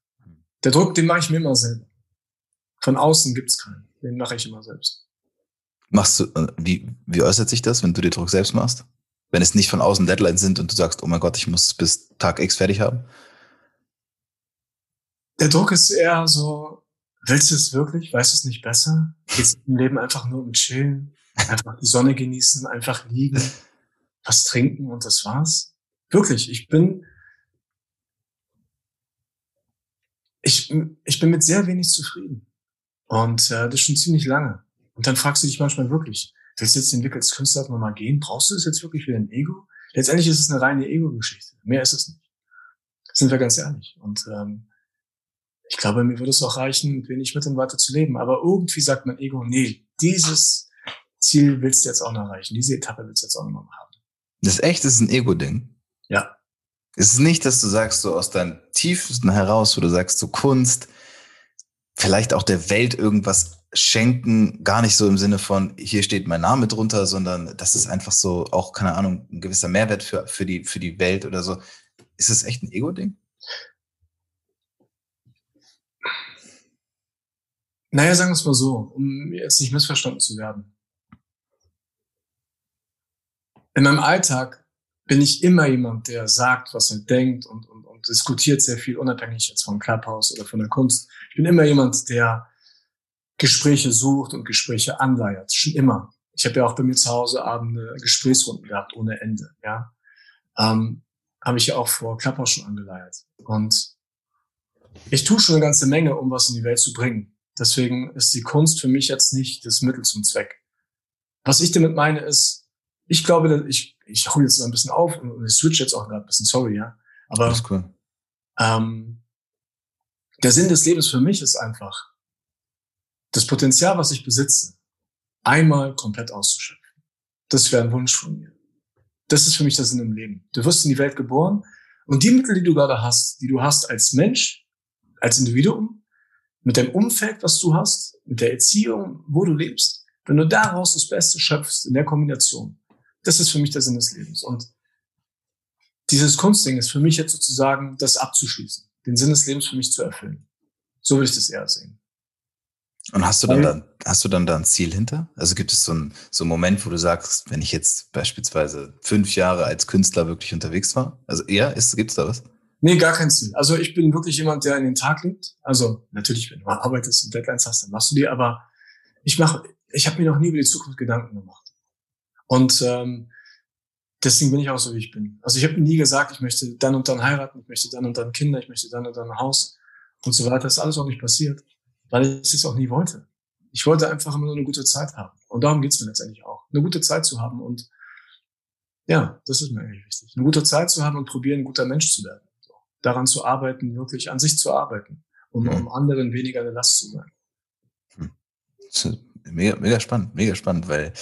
Der 0.64 0.72
Druck, 0.72 0.94
den 0.94 1.06
mache 1.06 1.18
ich 1.18 1.30
mir 1.30 1.36
immer 1.36 1.54
selber. 1.54 1.84
Von 2.80 2.96
außen 2.96 3.34
gibt's 3.34 3.58
keinen. 3.58 3.86
Den 4.02 4.16
mache 4.16 4.34
ich 4.34 4.46
immer 4.46 4.62
selbst. 4.62 5.06
Machst 5.90 6.18
du, 6.18 6.24
äh, 6.34 6.46
wie, 6.56 6.88
wie 7.06 7.22
äußert 7.22 7.50
sich 7.50 7.60
das, 7.60 7.82
wenn 7.82 7.92
du 7.92 8.00
dir 8.00 8.10
Druck 8.10 8.30
selbst 8.30 8.54
machst? 8.54 8.84
Wenn 9.30 9.42
es 9.42 9.54
nicht 9.54 9.68
von 9.68 9.82
außen 9.82 10.06
Deadlines 10.06 10.40
sind 10.40 10.58
und 10.58 10.72
du 10.72 10.76
sagst, 10.76 11.02
oh 11.02 11.06
mein 11.06 11.20
Gott, 11.20 11.36
ich 11.36 11.46
muss 11.46 11.74
bis 11.74 12.08
Tag 12.18 12.40
X 12.40 12.56
fertig 12.56 12.80
haben? 12.80 13.04
Der 15.42 15.48
Druck 15.48 15.72
ist 15.72 15.90
eher 15.90 16.28
so, 16.28 16.84
willst 17.26 17.50
du 17.50 17.56
es 17.56 17.72
wirklich? 17.72 18.12
Weißt 18.12 18.32
du 18.32 18.36
es 18.36 18.44
nicht 18.44 18.62
besser? 18.62 19.12
Geht 19.26 19.58
im 19.66 19.76
Leben 19.76 19.98
einfach 19.98 20.28
nur 20.28 20.40
um 20.40 20.52
Chillen, 20.52 21.16
einfach 21.34 21.76
die 21.80 21.86
Sonne 21.86 22.14
genießen, 22.14 22.64
einfach 22.68 23.10
liegen, 23.10 23.42
was 24.22 24.44
trinken 24.44 24.86
und 24.86 25.04
das 25.04 25.24
war's? 25.24 25.74
Wirklich, 26.10 26.48
ich 26.48 26.68
bin, 26.68 27.04
ich, 30.42 30.72
ich 31.04 31.18
bin 31.18 31.30
mit 31.30 31.42
sehr 31.42 31.66
wenig 31.66 31.88
zufrieden. 31.88 32.46
Und 33.06 33.50
äh, 33.50 33.68
das 33.68 33.80
schon 33.80 33.96
ziemlich 33.96 34.26
lange. 34.26 34.62
Und 34.94 35.08
dann 35.08 35.16
fragst 35.16 35.42
du 35.42 35.48
dich 35.48 35.58
manchmal 35.58 35.90
wirklich, 35.90 36.32
willst 36.56 36.76
du 36.76 36.78
jetzt 36.78 36.92
den 36.92 37.02
Weg 37.02 37.16
als 37.16 37.32
Künstler 37.32 37.62
nochmal 37.62 37.94
gehen? 37.94 38.20
Brauchst 38.20 38.48
du 38.48 38.54
das 38.54 38.64
jetzt 38.64 38.84
wirklich 38.84 39.06
für 39.06 39.12
dein 39.12 39.28
Ego? 39.32 39.66
Letztendlich 39.92 40.28
ist 40.28 40.38
es 40.38 40.50
eine 40.50 40.60
reine 40.60 40.86
Ego-Geschichte. 40.86 41.56
Mehr 41.64 41.82
ist 41.82 41.94
es 41.94 42.06
nicht. 42.06 42.30
Sind 43.12 43.32
wir 43.32 43.38
ganz 43.38 43.58
ehrlich. 43.58 43.98
Und 44.00 44.24
ähm, 44.32 44.68
ich 45.72 45.78
glaube, 45.78 46.04
mir 46.04 46.18
würde 46.18 46.28
es 46.28 46.42
auch 46.42 46.58
reichen, 46.58 46.96
mit 46.96 47.08
wenig 47.08 47.34
Mitteln 47.34 47.56
weiter 47.56 47.78
zu 47.78 47.94
leben. 47.94 48.18
Aber 48.18 48.42
irgendwie 48.44 48.82
sagt 48.82 49.06
mein 49.06 49.18
Ego, 49.18 49.42
nee, 49.42 49.86
dieses 50.02 50.68
Ziel 51.18 51.62
willst 51.62 51.84
du 51.84 51.88
jetzt 51.88 52.02
auch 52.02 52.12
noch 52.12 52.26
erreichen. 52.26 52.54
Diese 52.54 52.74
Etappe 52.74 53.04
willst 53.06 53.22
du 53.22 53.26
jetzt 53.26 53.36
auch 53.36 53.44
noch 53.44 53.52
mal 53.52 53.78
haben. 53.80 53.90
Das 54.42 54.54
ist 54.54 54.62
echt, 54.62 54.84
das 54.84 54.94
ist 54.94 55.00
ein 55.00 55.08
Ego-Ding. 55.08 55.74
Ja. 56.08 56.36
Es 56.94 57.14
ist 57.14 57.20
nicht, 57.20 57.46
dass 57.46 57.62
du 57.62 57.68
sagst, 57.68 58.02
so 58.02 58.14
aus 58.14 58.28
deinem 58.28 58.58
tiefsten 58.74 59.30
heraus, 59.30 59.74
wo 59.74 59.80
du 59.80 59.88
sagst, 59.88 60.18
so 60.18 60.28
Kunst, 60.28 60.88
vielleicht 61.96 62.34
auch 62.34 62.42
der 62.42 62.68
Welt 62.68 62.92
irgendwas 62.92 63.64
schenken, 63.72 64.62
gar 64.64 64.82
nicht 64.82 64.96
so 64.96 65.08
im 65.08 65.16
Sinne 65.16 65.38
von, 65.38 65.74
hier 65.78 66.02
steht 66.02 66.28
mein 66.28 66.42
Name 66.42 66.68
drunter, 66.68 67.06
sondern 67.06 67.56
das 67.56 67.74
ist 67.74 67.86
einfach 67.86 68.12
so 68.12 68.44
auch, 68.50 68.74
keine 68.74 68.94
Ahnung, 68.94 69.26
ein 69.32 69.40
gewisser 69.40 69.68
Mehrwert 69.68 70.02
für, 70.02 70.26
für, 70.26 70.44
die, 70.44 70.64
für 70.64 70.80
die 70.80 70.98
Welt 70.98 71.24
oder 71.24 71.42
so. 71.42 71.62
Ist 72.18 72.28
es 72.28 72.44
echt 72.44 72.62
ein 72.62 72.72
Ego-Ding? 72.72 73.16
Naja, 77.94 78.14
sagen 78.14 78.30
wir 78.30 78.34
es 78.34 78.44
mal 78.44 78.54
so, 78.54 78.92
um 78.94 79.32
jetzt 79.34 79.60
nicht 79.60 79.72
missverstanden 79.72 80.18
zu 80.18 80.36
werden. 80.38 80.74
In 83.74 83.84
meinem 83.84 84.00
Alltag 84.00 84.64
bin 85.04 85.20
ich 85.20 85.42
immer 85.42 85.66
jemand, 85.66 86.08
der 86.08 86.26
sagt, 86.26 86.72
was 86.72 86.90
er 86.90 87.00
denkt 87.00 87.44
und, 87.44 87.68
und, 87.68 87.84
und 87.84 88.08
diskutiert 88.08 88.62
sehr 88.62 88.78
viel, 88.78 88.96
unabhängig 88.96 89.48
jetzt 89.48 89.64
vom 89.64 89.78
Clubhouse 89.78 90.32
oder 90.32 90.46
von 90.46 90.60
der 90.60 90.68
Kunst. 90.68 91.10
Ich 91.30 91.36
bin 91.36 91.44
immer 91.44 91.64
jemand, 91.64 92.08
der 92.08 92.48
Gespräche 93.36 93.92
sucht 93.92 94.32
und 94.32 94.44
Gespräche 94.44 94.98
anleiert. 94.98 95.52
Schon 95.52 95.74
immer. 95.74 96.14
Ich 96.32 96.46
habe 96.46 96.56
ja 96.56 96.64
auch 96.64 96.74
bei 96.74 96.82
mir 96.82 96.94
zu 96.94 97.10
Hause 97.10 97.44
Abende 97.44 97.94
Gesprächsrunden 98.00 98.66
gehabt 98.66 98.94
ohne 98.94 99.20
Ende. 99.20 99.50
Ja, 99.62 99.92
ähm, 100.56 101.02
habe 101.44 101.58
ich 101.58 101.66
ja 101.66 101.76
auch 101.76 101.88
vor 101.88 102.16
Clubhouse 102.16 102.52
schon 102.52 102.64
angeleiert. 102.64 103.16
Und 103.44 103.96
ich 105.10 105.24
tue 105.24 105.40
schon 105.40 105.56
eine 105.56 105.64
ganze 105.64 105.86
Menge, 105.86 106.16
um 106.16 106.30
was 106.30 106.48
in 106.48 106.54
die 106.54 106.64
Welt 106.64 106.80
zu 106.80 106.94
bringen. 106.94 107.31
Deswegen 107.58 108.14
ist 108.14 108.32
die 108.34 108.42
Kunst 108.42 108.80
für 108.80 108.88
mich 108.88 109.08
jetzt 109.08 109.32
nicht 109.32 109.64
das 109.66 109.82
Mittel 109.82 110.02
zum 110.02 110.24
Zweck. 110.24 110.62
Was 111.44 111.60
ich 111.60 111.70
damit 111.72 111.94
meine 111.94 112.20
ist, 112.20 112.68
ich 113.06 113.24
glaube, 113.24 113.66
ich, 113.68 113.98
ich 114.06 114.34
hole 114.34 114.44
jetzt 114.44 114.58
mal 114.58 114.66
ein 114.66 114.70
bisschen 114.70 114.90
auf 114.90 115.18
und 115.18 115.44
ich 115.44 115.52
switch 115.52 115.80
jetzt 115.80 115.92
auch 115.92 116.08
gerade 116.08 116.22
ein 116.22 116.26
bisschen, 116.26 116.46
sorry, 116.46 116.76
ja. 116.76 116.96
Aber 117.28 117.54
cool. 117.70 117.92
ähm, 118.58 119.22
der 120.42 120.52
Sinn 120.52 120.68
des 120.68 120.84
Lebens 120.84 121.08
für 121.08 121.20
mich 121.20 121.42
ist 121.42 121.56
einfach, 121.56 122.12
das 123.32 123.46
Potenzial, 123.46 123.96
was 123.98 124.12
ich 124.12 124.24
besitze, 124.24 124.74
einmal 125.42 125.94
komplett 125.94 126.30
auszuschöpfen. 126.30 127.02
Das 127.48 127.70
wäre 127.72 127.82
ein 127.82 127.92
Wunsch 127.92 128.14
von 128.14 128.38
mir. 128.38 128.52
Das 129.28 129.46
ist 129.46 129.56
für 129.56 129.64
mich 129.64 129.76
der 129.76 129.84
Sinn 129.84 130.00
im 130.00 130.12
Leben. 130.12 130.48
Du 130.52 130.64
wirst 130.64 130.84
in 130.84 130.90
die 130.90 130.98
Welt 130.98 131.16
geboren 131.16 131.64
und 132.06 132.22
die 132.22 132.30
Mittel, 132.30 132.54
die 132.54 132.62
du 132.62 132.74
gerade 132.74 133.00
hast, 133.00 133.40
die 133.40 133.48
du 133.48 133.62
hast 133.62 133.88
als 133.90 134.12
Mensch, 134.12 134.66
als 135.20 135.38
Individuum, 135.38 136.01
mit 136.62 136.76
dem 136.76 136.90
Umfeld, 136.90 137.42
was 137.42 137.58
du 137.58 137.74
hast, 137.74 138.18
mit 138.24 138.40
der 138.40 138.52
Erziehung, 138.52 139.24
wo 139.28 139.44
du 139.44 139.54
lebst, 139.54 140.04
wenn 140.24 140.36
du 140.36 140.46
daraus 140.46 140.94
das 140.94 141.08
Beste 141.08 141.40
schöpfst 141.40 141.86
in 141.86 141.94
der 141.94 142.04
Kombination, 142.04 142.78
das 143.24 143.40
ist 143.40 143.50
für 143.50 143.58
mich 143.58 143.70
der 143.70 143.82
Sinn 143.82 143.94
des 143.94 144.12
Lebens. 144.12 144.42
Und 144.42 144.66
dieses 146.10 146.36
Kunstding 146.36 146.78
ist 146.78 146.90
für 146.90 147.00
mich 147.00 147.16
jetzt 147.16 147.32
sozusagen 147.32 147.96
das 147.98 148.16
abzuschließen, 148.16 148.84
den 149.06 149.16
Sinn 149.16 149.30
des 149.30 149.46
Lebens 149.46 149.66
für 149.66 149.76
mich 149.76 149.92
zu 149.92 150.02
erfüllen. 150.02 150.46
So 151.00 151.16
will 151.16 151.24
ich 151.24 151.34
das 151.34 151.50
eher 151.50 151.68
sehen. 151.68 151.98
Und 153.10 153.26
hast 153.26 153.42
du 153.42 153.48
dann, 153.48 153.62
dann 153.62 153.84
hast 154.04 154.24
du 154.24 154.28
dann 154.28 154.46
da 154.46 154.54
ein 154.54 154.64
Ziel 154.64 154.94
hinter? 154.94 155.28
Also 155.34 155.56
gibt 155.56 155.72
es 155.72 155.84
so 155.84 155.90
einen, 155.90 156.14
so 156.30 156.44
einen 156.44 156.48
Moment, 156.48 156.86
wo 156.86 156.90
du 156.90 156.96
sagst, 156.96 157.50
wenn 157.50 157.60
ich 157.60 157.72
jetzt 157.72 158.12
beispielsweise 158.12 158.94
fünf 159.02 159.34
Jahre 159.34 159.64
als 159.64 159.88
Künstler 159.88 160.28
wirklich 160.28 160.52
unterwegs 160.54 160.94
war? 160.94 161.20
Also 161.26 161.44
eher, 161.44 161.76
ist, 161.76 161.96
gibt 161.96 162.10
es 162.10 162.16
da 162.16 162.28
was? 162.28 162.44
Nee, 162.84 162.96
gar 162.96 163.12
kein 163.12 163.30
Ziel. 163.30 163.54
Also 163.54 163.76
ich 163.76 163.94
bin 163.94 164.12
wirklich 164.12 164.36
jemand, 164.36 164.64
der 164.64 164.76
in 164.76 164.82
den 164.82 164.96
Tag 164.96 165.22
lebt. 165.22 165.54
Also 165.62 166.08
natürlich, 166.10 166.50
wenn 166.50 166.58
du 166.58 166.66
arbeitest 166.66 167.24
und 167.24 167.32
Deadlines 167.32 167.64
hast, 167.64 167.84
dann 167.84 167.90
machst 167.90 168.10
du 168.10 168.16
die, 168.16 168.26
aber 168.26 168.60
ich 169.22 169.38
mache, 169.38 169.62
ich 169.92 170.08
habe 170.08 170.20
mir 170.20 170.32
noch 170.32 170.40
nie 170.40 170.48
über 170.48 170.58
die 170.58 170.64
Zukunft 170.64 170.98
Gedanken 170.98 171.36
gemacht. 171.36 171.72
Und 172.48 172.82
ähm, 172.82 173.30
deswegen 174.22 174.50
bin 174.50 174.58
ich 174.58 174.68
auch 174.68 174.80
so, 174.80 174.92
wie 174.94 174.98
ich 174.98 175.12
bin. 175.12 175.38
Also 175.42 175.58
ich 175.58 175.64
habe 175.64 175.80
nie 175.80 175.96
gesagt, 175.96 176.32
ich 176.32 176.40
möchte 176.40 176.76
dann 176.76 176.96
und 176.96 177.06
dann 177.06 177.22
heiraten, 177.22 177.60
ich 177.60 177.68
möchte 177.68 177.88
dann 177.88 178.04
und 178.04 178.18
dann 178.18 178.32
Kinder, 178.32 178.58
ich 178.58 178.68
möchte 178.68 178.90
dann 178.90 179.06
und 179.06 179.16
dann 179.16 179.30
ein 179.30 179.38
Haus 179.38 179.78
und 180.24 180.32
so 180.32 180.44
weiter. 180.46 180.64
Das 180.64 180.72
ist 180.72 180.78
alles 180.80 180.98
auch 180.98 181.06
nicht 181.06 181.20
passiert, 181.20 181.62
weil 182.10 182.40
ich 182.42 182.52
es 182.52 182.64
auch 182.64 182.74
nie 182.74 182.90
wollte. 182.90 183.28
Ich 183.70 183.86
wollte 183.86 184.10
einfach 184.10 184.34
immer 184.34 184.46
nur 184.46 184.56
eine 184.56 184.64
gute 184.64 184.82
Zeit 184.82 185.14
haben. 185.14 185.38
Und 185.46 185.62
darum 185.62 185.82
geht's 185.82 186.00
mir 186.00 186.08
letztendlich 186.08 186.44
auch. 186.44 186.64
Eine 186.72 186.82
gute 186.82 187.00
Zeit 187.00 187.24
zu 187.24 187.40
haben 187.40 187.62
und 187.62 187.88
ja, 189.06 189.40
das 189.46 189.62
ist 189.62 189.70
mir 189.70 189.82
eigentlich 189.82 190.04
wichtig. 190.04 190.32
Eine 190.34 190.44
gute 190.44 190.64
Zeit 190.64 190.90
zu 190.90 191.04
haben 191.04 191.16
und 191.16 191.26
probieren, 191.26 191.60
ein 191.60 191.64
guter 191.64 191.84
Mensch 191.84 192.12
zu 192.12 192.24
werden. 192.24 192.42
Daran 193.02 193.26
zu 193.26 193.44
arbeiten, 193.44 193.96
wirklich 193.96 194.30
an 194.30 194.38
sich 194.38 194.58
zu 194.58 194.72
arbeiten, 194.72 195.24
um, 195.50 195.68
um 195.68 195.88
anderen 195.88 196.32
weniger 196.32 196.60
eine 196.60 196.70
Last 196.70 196.98
zu 196.98 197.08
sein. 197.08 197.30
Hm. 198.16 199.18
Mega, 199.44 199.76
mega 199.76 200.00
spannend, 200.00 200.34
mega 200.34 200.54
spannend, 200.54 200.88
weil 200.88 201.12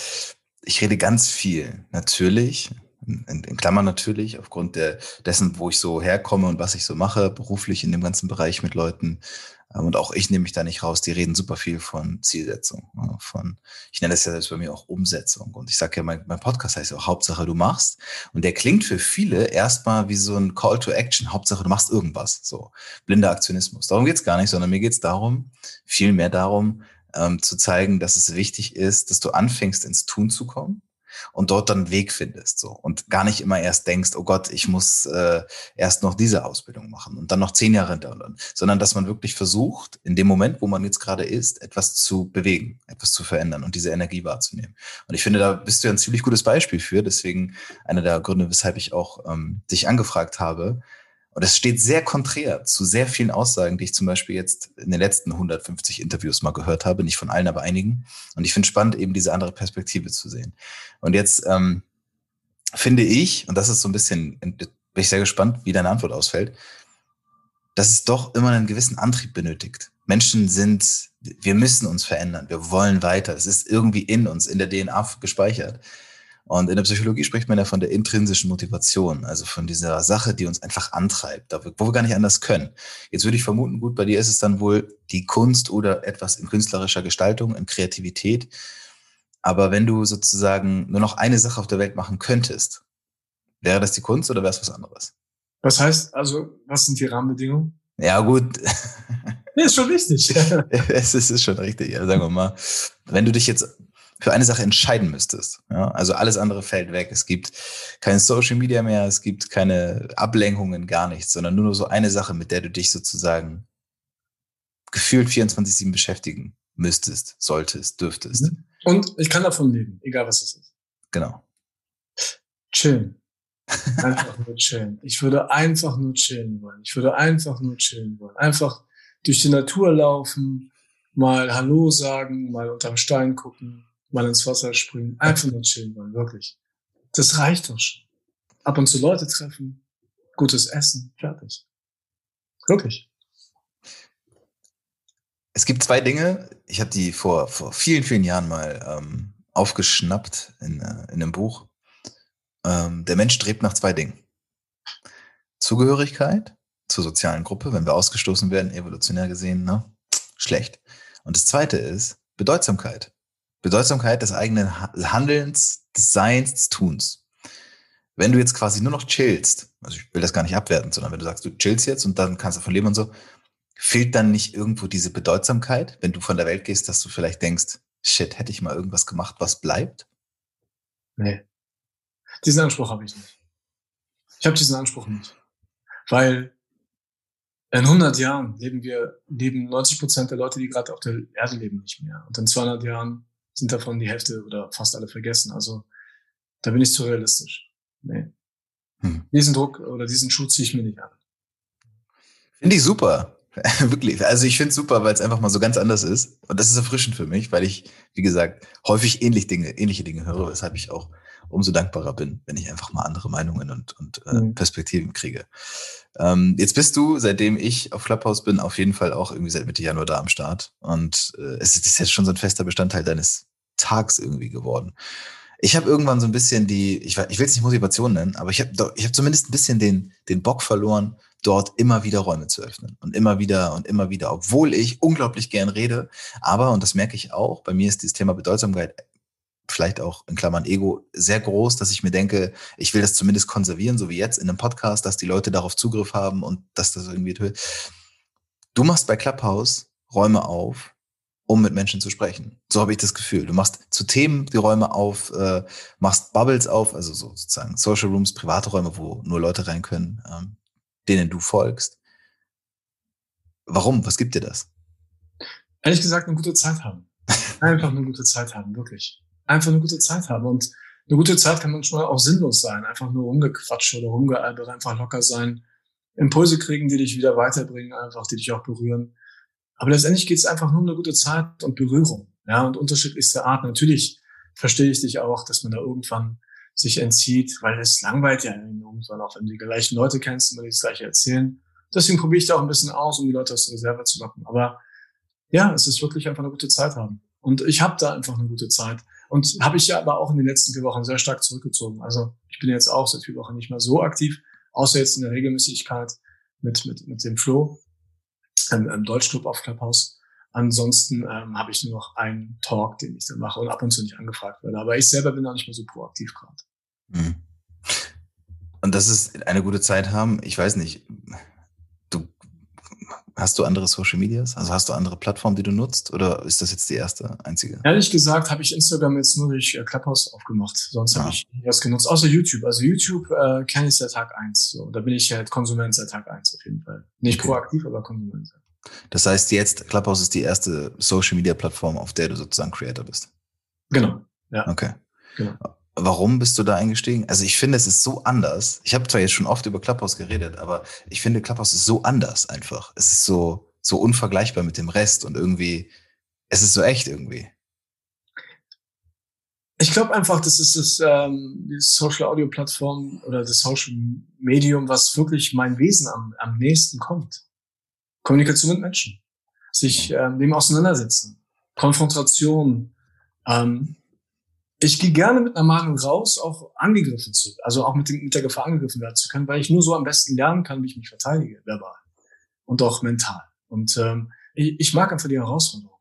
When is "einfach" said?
80.62-80.90, 123.98-124.36, 125.48-125.96, 127.14-127.60, 128.36-128.82, 135.18-135.50, 205.20-205.40, 212.70-212.92, 267.60-267.90, 269.50-269.72, 272.84-273.10, 274.68-274.96, 277.92-278.26, 280.46-280.70, 296.28-296.44, 298.14-298.38, 352.48-352.92, 360.14-360.40, 385.12-385.28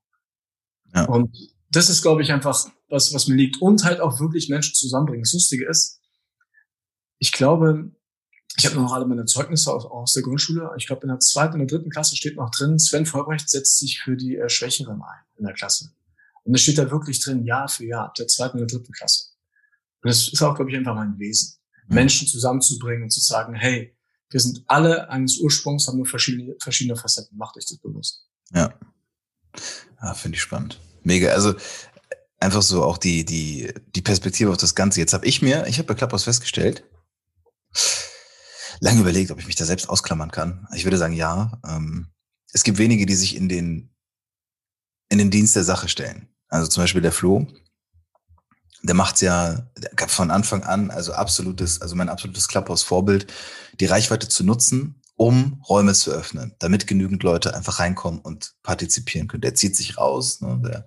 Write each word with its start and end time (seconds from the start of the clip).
Ja. 0.96 1.06
Und 1.06 1.36
das 1.70 1.90
ist, 1.90 2.02
glaube 2.02 2.22
ich, 2.22 2.32
einfach 2.32 2.68
was, 2.88 3.14
was 3.14 3.28
mir 3.28 3.36
liegt. 3.36 3.62
Und 3.62 3.84
halt 3.84 4.00
auch 4.00 4.20
wirklich 4.20 4.50
Menschen 4.50 4.74
zusammenbringen. 4.74 5.24
Das 5.24 5.34
Lustige 5.34 5.68
ist, 5.68 6.00
ich 7.20 7.32
glaube, 7.32 7.92
ich 8.58 8.66
habe 8.66 8.76
noch 8.76 8.94
alle 8.94 9.06
meine 9.06 9.26
Zeugnisse 9.26 9.72
aus, 9.74 9.86
aus 9.86 10.14
der 10.14 10.24
Grundschule. 10.24 10.72
Ich 10.78 10.88
glaube, 10.88 11.04
in 11.04 11.10
der 11.10 11.20
zweiten 11.20 11.54
und 11.54 11.60
der 11.60 11.68
dritten 11.68 11.90
Klasse 11.90 12.16
steht 12.16 12.38
noch 12.38 12.50
drin, 12.50 12.80
Sven 12.80 13.06
Vollbrecht 13.06 13.50
setzt 13.50 13.78
sich 13.78 14.00
für 14.00 14.16
die 14.16 14.38
äh, 14.38 14.50
Schwächeren 14.50 15.02
ein 15.02 15.20
in 15.38 15.46
der 15.46 15.54
Klasse. 15.54 15.92
Und 16.44 16.56
es 16.56 16.62
steht 16.62 16.78
da 16.78 16.90
wirklich 16.90 17.24
drin, 17.24 17.46
Jahr 17.46 17.68
für 17.68 17.86
Jahr, 17.86 18.06
ab 18.06 18.16
der 18.16 18.28
zweiten 18.28 18.58
oder 18.58 18.68
dritten 18.68 18.92
Klasse. 18.92 19.26
Und 20.02 20.10
das 20.10 20.28
ist 20.28 20.42
auch, 20.42 20.56
glaube 20.56 20.72
ich, 20.72 20.78
einfach 20.78 20.96
mein 20.96 21.18
Wesen. 21.18 21.58
Mhm. 21.88 21.96
Menschen 21.96 22.28
zusammenzubringen 22.28 23.04
und 23.04 23.10
zu 23.10 23.20
sagen, 23.20 23.54
hey, 23.54 23.96
wir 24.30 24.40
sind 24.40 24.64
alle 24.68 25.10
eines 25.10 25.40
Ursprungs, 25.40 25.88
haben 25.88 25.98
nur 25.98 26.06
verschiedene, 26.06 26.56
verschiedene 26.60 26.96
Facetten. 26.96 27.38
Macht 27.38 27.58
euch 27.58 27.66
das 27.68 27.78
bewusst. 27.78 28.26
Ja. 28.54 28.74
Ja, 30.02 30.14
finde 30.14 30.36
ich 30.36 30.42
spannend. 30.42 30.80
Mega. 31.04 31.32
Also 31.32 31.56
einfach 32.40 32.62
so 32.62 32.84
auch 32.84 32.98
die, 32.98 33.26
die, 33.26 33.74
die 33.96 34.02
Perspektive 34.02 34.52
auf 34.52 34.58
das 34.58 34.76
Ganze. 34.76 35.00
Jetzt 35.00 35.14
habe 35.14 35.26
ich 35.26 35.42
mir, 35.42 35.66
ich 35.68 35.78
habe 35.78 35.88
bei 35.88 35.96
Clubhouse 35.96 36.24
festgestellt, 36.24 36.84
lange 38.80 39.02
überlegt, 39.02 39.32
ob 39.32 39.40
ich 39.40 39.48
mich 39.48 39.56
da 39.56 39.66
selbst 39.66 39.90
ausklammern 39.90 40.32
kann. 40.32 40.68
Ich 40.76 40.84
würde 40.84 40.98
sagen, 40.98 41.14
ja. 41.14 41.60
Ähm, 41.68 42.08
es 42.52 42.64
gibt 42.64 42.78
wenige, 42.78 43.06
die 43.06 43.16
sich 43.16 43.36
in 43.36 43.50
den 43.50 43.94
in 45.10 45.18
den 45.18 45.32
Dienst 45.32 45.56
der 45.56 45.64
Sache 45.64 45.90
stellen. 45.90 46.28
Also 46.48 46.68
zum 46.68 46.84
Beispiel 46.84 47.02
der 47.02 47.12
Flo, 47.12 47.48
der 48.82 48.96
macht's 48.96 49.22
ja 49.22 49.68
von 50.08 50.32
Anfang 50.32 50.64
an, 50.64 50.90
also 50.92 51.14
absolutes, 51.14 51.82
also 51.82 51.96
mein 51.96 52.10
absolutes 52.10 52.48
Clubhouse-Vorbild, 52.48 53.28
die 53.80 53.86
Reichweite 53.86 54.30
zu 54.30 54.44
nutzen, 54.44 55.02
um 55.16 55.62
Räume 55.68 55.94
zu 55.94 56.12
öffnen, 56.12 56.56
damit 56.60 56.88
genügend 56.88 57.24
Leute 57.24 57.54
einfach 57.54 57.80
reinkommen 57.80 58.22
und 58.22 58.54
partizipieren 58.64 59.28
können. 59.28 59.42
Der 59.42 59.56
zieht 59.56 59.76
sich 59.76 59.98
raus, 59.98 60.40
ne, 60.40 60.62
der 60.64 60.86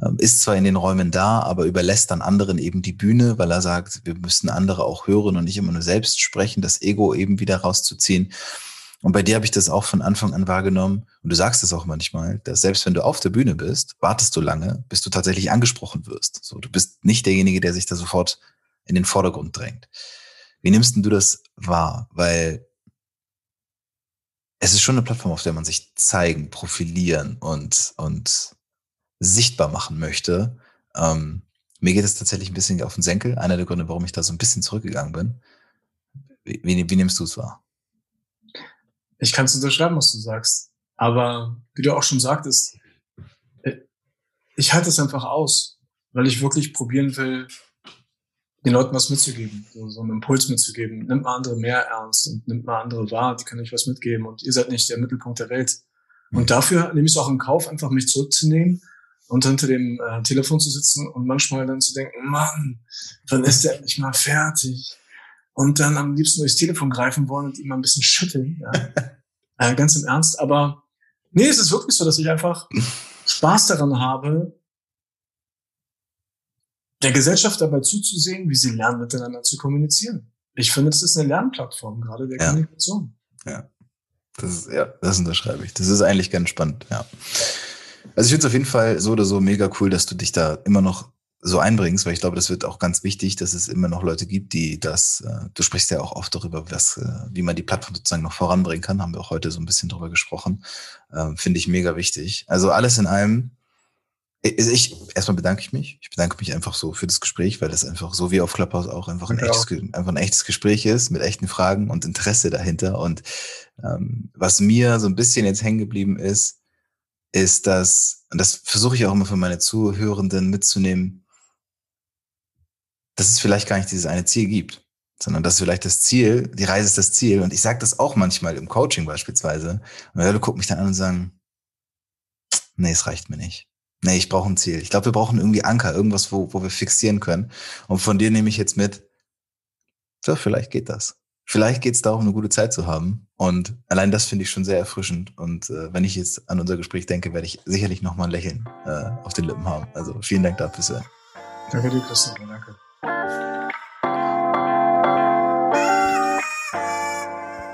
ähm, 0.00 0.16
ist 0.18 0.40
zwar 0.40 0.56
in 0.56 0.64
den 0.64 0.76
Räumen 0.76 1.10
da, 1.10 1.40
aber 1.40 1.64
überlässt 1.64 2.10
dann 2.10 2.22
anderen 2.22 2.58
eben 2.58 2.82
die 2.82 2.92
Bühne, 2.92 3.38
weil 3.38 3.50
er 3.50 3.62
sagt, 3.62 4.02
wir 4.04 4.14
müssen 4.14 4.48
andere 4.48 4.84
auch 4.84 5.08
hören 5.08 5.36
und 5.36 5.44
nicht 5.44 5.56
immer 5.56 5.72
nur 5.72 5.82
selbst 5.82 6.20
sprechen, 6.20 6.62
das 6.62 6.82
Ego 6.82 7.14
eben 7.14 7.40
wieder 7.40 7.58
rauszuziehen. 7.58 8.32
Und 9.04 9.12
bei 9.12 9.22
dir 9.22 9.34
habe 9.34 9.44
ich 9.44 9.50
das 9.50 9.68
auch 9.68 9.84
von 9.84 10.00
Anfang 10.00 10.32
an 10.32 10.48
wahrgenommen. 10.48 11.06
Und 11.22 11.28
du 11.30 11.36
sagst 11.36 11.62
es 11.62 11.74
auch 11.74 11.84
manchmal, 11.84 12.38
dass 12.44 12.62
selbst 12.62 12.86
wenn 12.86 12.94
du 12.94 13.04
auf 13.04 13.20
der 13.20 13.28
Bühne 13.28 13.54
bist, 13.54 13.96
wartest 14.00 14.34
du 14.34 14.40
lange, 14.40 14.82
bis 14.88 15.02
du 15.02 15.10
tatsächlich 15.10 15.50
angesprochen 15.50 16.06
wirst. 16.06 16.42
So, 16.42 16.58
du 16.58 16.70
bist 16.70 17.04
nicht 17.04 17.26
derjenige, 17.26 17.60
der 17.60 17.74
sich 17.74 17.84
da 17.84 17.96
sofort 17.96 18.40
in 18.86 18.94
den 18.94 19.04
Vordergrund 19.04 19.54
drängt. 19.58 19.90
Wie 20.62 20.70
nimmst 20.70 20.96
denn 20.96 21.02
du 21.02 21.10
das 21.10 21.42
wahr? 21.54 22.08
Weil 22.14 22.66
es 24.58 24.72
ist 24.72 24.80
schon 24.80 24.94
eine 24.94 25.04
Plattform, 25.04 25.32
auf 25.32 25.42
der 25.42 25.52
man 25.52 25.66
sich 25.66 25.92
zeigen, 25.96 26.48
profilieren 26.48 27.36
und, 27.40 27.92
und 27.98 28.56
sichtbar 29.20 29.68
machen 29.68 29.98
möchte. 29.98 30.56
Ähm, 30.96 31.42
mir 31.78 31.92
geht 31.92 32.06
es 32.06 32.14
tatsächlich 32.14 32.50
ein 32.50 32.54
bisschen 32.54 32.80
auf 32.80 32.94
den 32.94 33.02
Senkel. 33.02 33.38
Einer 33.38 33.58
der 33.58 33.66
Gründe, 33.66 33.86
warum 33.86 34.06
ich 34.06 34.12
da 34.12 34.22
so 34.22 34.32
ein 34.32 34.38
bisschen 34.38 34.62
zurückgegangen 34.62 35.12
bin. 35.12 35.42
Wie, 36.44 36.62
wie, 36.64 36.88
wie 36.88 36.96
nimmst 36.96 37.20
du 37.20 37.24
es 37.24 37.36
wahr? 37.36 37.60
Ich 39.24 39.32
kann 39.32 39.46
es 39.46 39.54
unterschreiben, 39.54 39.96
was 39.96 40.12
du 40.12 40.18
sagst. 40.18 40.70
Aber 40.96 41.56
wie 41.74 41.80
du 41.80 41.96
auch 41.96 42.02
schon 42.02 42.20
sagtest, 42.20 42.76
äh, 43.62 43.78
ich 44.54 44.74
halte 44.74 44.90
es 44.90 45.00
einfach 45.00 45.24
aus, 45.24 45.80
weil 46.12 46.26
ich 46.26 46.42
wirklich 46.42 46.74
probieren 46.74 47.16
will, 47.16 47.48
den 48.66 48.74
Leuten 48.74 48.94
was 48.94 49.08
mitzugeben, 49.08 49.66
so, 49.72 50.00
einen 50.00 50.10
Impuls 50.10 50.50
mitzugeben. 50.50 51.06
Nimmt 51.06 51.22
mal 51.22 51.36
andere 51.36 51.56
mehr 51.56 51.86
ernst 51.86 52.28
und 52.28 52.46
nimmt 52.46 52.66
mal 52.66 52.82
andere 52.82 53.10
wahr, 53.10 53.34
die 53.34 53.44
können 53.44 53.62
euch 53.62 53.72
was 53.72 53.86
mitgeben 53.86 54.26
und 54.26 54.42
ihr 54.42 54.52
seid 54.52 54.68
nicht 54.68 54.90
der 54.90 54.98
Mittelpunkt 54.98 55.38
der 55.38 55.48
Welt. 55.48 55.74
Und 56.30 56.50
dafür 56.50 56.92
nehme 56.92 57.06
ich 57.06 57.12
es 57.12 57.16
auch 57.16 57.28
in 57.30 57.38
Kauf, 57.38 57.68
einfach 57.68 57.90
mich 57.90 58.08
zurückzunehmen 58.08 58.82
und 59.28 59.46
hinter 59.46 59.66
dem 59.66 59.98
äh, 60.06 60.22
Telefon 60.22 60.60
zu 60.60 60.68
sitzen 60.68 61.08
und 61.08 61.26
manchmal 61.26 61.66
dann 61.66 61.80
zu 61.80 61.94
denken, 61.94 62.28
Mann, 62.28 62.80
wann 63.28 63.44
ist 63.44 63.64
der 63.64 63.76
endlich 63.76 63.98
mal 63.98 64.12
fertig? 64.12 64.98
und 65.54 65.80
dann 65.80 65.96
am 65.96 66.14
liebsten 66.14 66.40
durchs 66.40 66.56
Telefon 66.56 66.90
greifen 66.90 67.28
wollen 67.28 67.46
und 67.46 67.58
ihm 67.58 67.68
mal 67.68 67.76
ein 67.76 67.82
bisschen 67.82 68.02
schütteln. 68.02 68.60
Ja. 68.60 68.72
äh, 69.58 69.74
ganz 69.74 69.96
im 69.96 70.06
Ernst. 70.06 70.38
Aber 70.40 70.84
nee, 71.30 71.46
es 71.46 71.58
ist 71.58 71.70
wirklich 71.70 71.96
so, 71.96 72.04
dass 72.04 72.18
ich 72.18 72.28
einfach 72.28 72.68
Spaß 73.26 73.68
daran 73.68 73.98
habe, 73.98 74.58
der 77.02 77.12
Gesellschaft 77.12 77.60
dabei 77.60 77.80
zuzusehen, 77.80 78.48
wie 78.48 78.54
sie 78.54 78.70
lernen, 78.70 79.00
miteinander 79.00 79.42
zu 79.42 79.56
kommunizieren. 79.56 80.32
Ich 80.54 80.72
finde, 80.72 80.90
das 80.90 81.02
ist 81.02 81.16
eine 81.16 81.28
Lernplattform, 81.28 82.00
gerade 82.00 82.26
der 82.28 82.38
ja. 82.38 82.46
Kommunikation. 82.46 83.14
Ja. 83.44 83.68
Das 84.36 84.50
ist, 84.50 84.68
ja, 84.72 84.86
das 85.00 85.18
unterschreibe 85.18 85.64
ich. 85.64 85.74
Das 85.74 85.86
ist 85.88 86.02
eigentlich 86.02 86.30
ganz 86.30 86.48
spannend, 86.48 86.86
ja. 86.90 87.04
Also 88.16 88.26
ich 88.26 88.32
finde 88.32 88.38
es 88.38 88.46
auf 88.46 88.52
jeden 88.52 88.64
Fall 88.64 89.00
so 89.00 89.12
oder 89.12 89.24
so 89.24 89.40
mega 89.40 89.70
cool, 89.80 89.90
dass 89.90 90.06
du 90.06 90.14
dich 90.14 90.32
da 90.32 90.54
immer 90.64 90.80
noch 90.80 91.12
so 91.46 91.58
einbringst, 91.58 92.06
weil 92.06 92.14
ich 92.14 92.20
glaube, 92.20 92.36
das 92.36 92.48
wird 92.48 92.64
auch 92.64 92.78
ganz 92.78 93.04
wichtig, 93.04 93.36
dass 93.36 93.52
es 93.52 93.68
immer 93.68 93.88
noch 93.88 94.02
Leute 94.02 94.26
gibt, 94.26 94.54
die 94.54 94.80
das, 94.80 95.20
äh, 95.20 95.50
du 95.52 95.62
sprichst 95.62 95.90
ja 95.90 96.00
auch 96.00 96.12
oft 96.12 96.34
darüber, 96.34 96.70
was, 96.70 96.96
äh, 96.96 97.28
wie 97.30 97.42
man 97.42 97.54
die 97.54 97.62
Plattform 97.62 97.94
sozusagen 97.94 98.22
noch 98.22 98.32
voranbringen 98.32 98.80
kann, 98.80 99.02
haben 99.02 99.12
wir 99.12 99.20
auch 99.20 99.28
heute 99.28 99.50
so 99.50 99.60
ein 99.60 99.66
bisschen 99.66 99.90
drüber 99.90 100.08
gesprochen, 100.08 100.64
ähm, 101.14 101.36
finde 101.36 101.58
ich 101.58 101.68
mega 101.68 101.96
wichtig. 101.96 102.46
Also 102.48 102.70
alles 102.70 102.96
in 102.96 103.06
allem, 103.06 103.50
ich, 104.40 104.56
ich, 104.58 104.96
erstmal 105.14 105.36
bedanke 105.36 105.60
ich 105.60 105.74
mich. 105.74 105.98
Ich 106.00 106.08
bedanke 106.08 106.36
mich 106.38 106.54
einfach 106.54 106.72
so 106.72 106.94
für 106.94 107.06
das 107.06 107.20
Gespräch, 107.20 107.60
weil 107.60 107.68
das 107.68 107.84
einfach 107.84 108.14
so 108.14 108.30
wie 108.30 108.40
auf 108.40 108.54
Clubhouse 108.54 108.88
auch 108.88 109.08
einfach 109.08 109.28
ein, 109.28 109.38
echtes, 109.38 109.66
einfach 109.92 110.12
ein 110.12 110.16
echtes 110.16 110.46
Gespräch 110.46 110.86
ist 110.86 111.10
mit 111.10 111.20
echten 111.20 111.46
Fragen 111.46 111.90
und 111.90 112.06
Interesse 112.06 112.48
dahinter. 112.48 112.98
Und 112.98 113.22
ähm, 113.82 114.30
was 114.34 114.60
mir 114.60 114.98
so 114.98 115.08
ein 115.08 115.14
bisschen 115.14 115.44
jetzt 115.44 115.62
hängen 115.62 115.78
geblieben 115.78 116.18
ist, 116.18 116.60
ist, 117.32 117.66
dass, 117.66 118.24
und 118.30 118.40
das 118.40 118.62
versuche 118.64 118.96
ich 118.96 119.04
auch 119.04 119.12
immer 119.12 119.26
für 119.26 119.36
meine 119.36 119.58
Zuhörenden 119.58 120.48
mitzunehmen, 120.48 121.23
dass 123.16 123.30
es 123.30 123.38
vielleicht 123.38 123.68
gar 123.68 123.76
nicht 123.76 123.90
dieses 123.90 124.06
eine 124.06 124.24
Ziel 124.24 124.46
gibt, 124.46 124.84
sondern 125.22 125.42
dass 125.42 125.58
vielleicht 125.58 125.84
das 125.84 126.00
Ziel, 126.00 126.48
die 126.48 126.64
Reise 126.64 126.86
ist 126.86 126.98
das 126.98 127.12
Ziel. 127.12 127.40
Und 127.40 127.52
ich 127.52 127.60
sage 127.60 127.78
das 127.78 127.98
auch 127.98 128.16
manchmal 128.16 128.56
im 128.56 128.68
Coaching 128.68 129.04
beispielsweise. 129.04 129.80
Und 130.14 130.22
Leute 130.22 130.40
gucken 130.40 130.58
mich 130.58 130.66
dann 130.66 130.78
an 130.78 130.88
und 130.88 130.94
sagen, 130.94 131.40
nee, 132.76 132.90
es 132.90 133.06
reicht 133.06 133.30
mir 133.30 133.36
nicht. 133.36 133.68
Nee, 134.02 134.16
ich 134.16 134.28
brauche 134.28 134.48
ein 134.48 134.56
Ziel. 134.56 134.80
Ich 134.80 134.90
glaube, 134.90 135.06
wir 135.06 135.12
brauchen 135.12 135.38
irgendwie 135.38 135.64
Anker, 135.64 135.94
irgendwas, 135.94 136.30
wo, 136.30 136.52
wo 136.52 136.62
wir 136.62 136.70
fixieren 136.70 137.20
können. 137.20 137.50
Und 137.88 138.00
von 138.00 138.18
dir 138.18 138.30
nehme 138.30 138.48
ich 138.48 138.58
jetzt 138.58 138.76
mit, 138.76 139.02
so, 140.24 140.36
vielleicht 140.36 140.70
geht 140.70 140.88
das. 140.88 141.16
Vielleicht 141.46 141.82
geht 141.82 141.94
es 141.94 142.02
darum, 142.02 142.22
eine 142.22 142.32
gute 142.32 142.48
Zeit 142.48 142.72
zu 142.72 142.86
haben. 142.86 143.26
Und 143.36 143.74
allein 143.88 144.10
das 144.10 144.24
finde 144.24 144.44
ich 144.44 144.50
schon 144.50 144.64
sehr 144.64 144.78
erfrischend. 144.78 145.36
Und 145.36 145.70
äh, 145.70 145.92
wenn 145.92 146.04
ich 146.04 146.16
jetzt 146.16 146.48
an 146.48 146.60
unser 146.60 146.76
Gespräch 146.76 147.06
denke, 147.06 147.34
werde 147.34 147.46
ich 147.46 147.60
sicherlich 147.64 148.02
nochmal 148.02 148.28
ein 148.28 148.30
Lächeln 148.30 148.68
äh, 148.86 149.10
auf 149.24 149.34
den 149.34 149.44
Lippen 149.44 149.64
haben. 149.64 149.86
Also 149.94 150.20
vielen 150.22 150.42
Dank 150.42 150.58
dafür, 150.58 150.82
Sven. 150.82 151.04
Danke 151.70 151.90
dir, 151.90 152.00
Christoph. 152.00 152.34
Danke. 152.38 152.76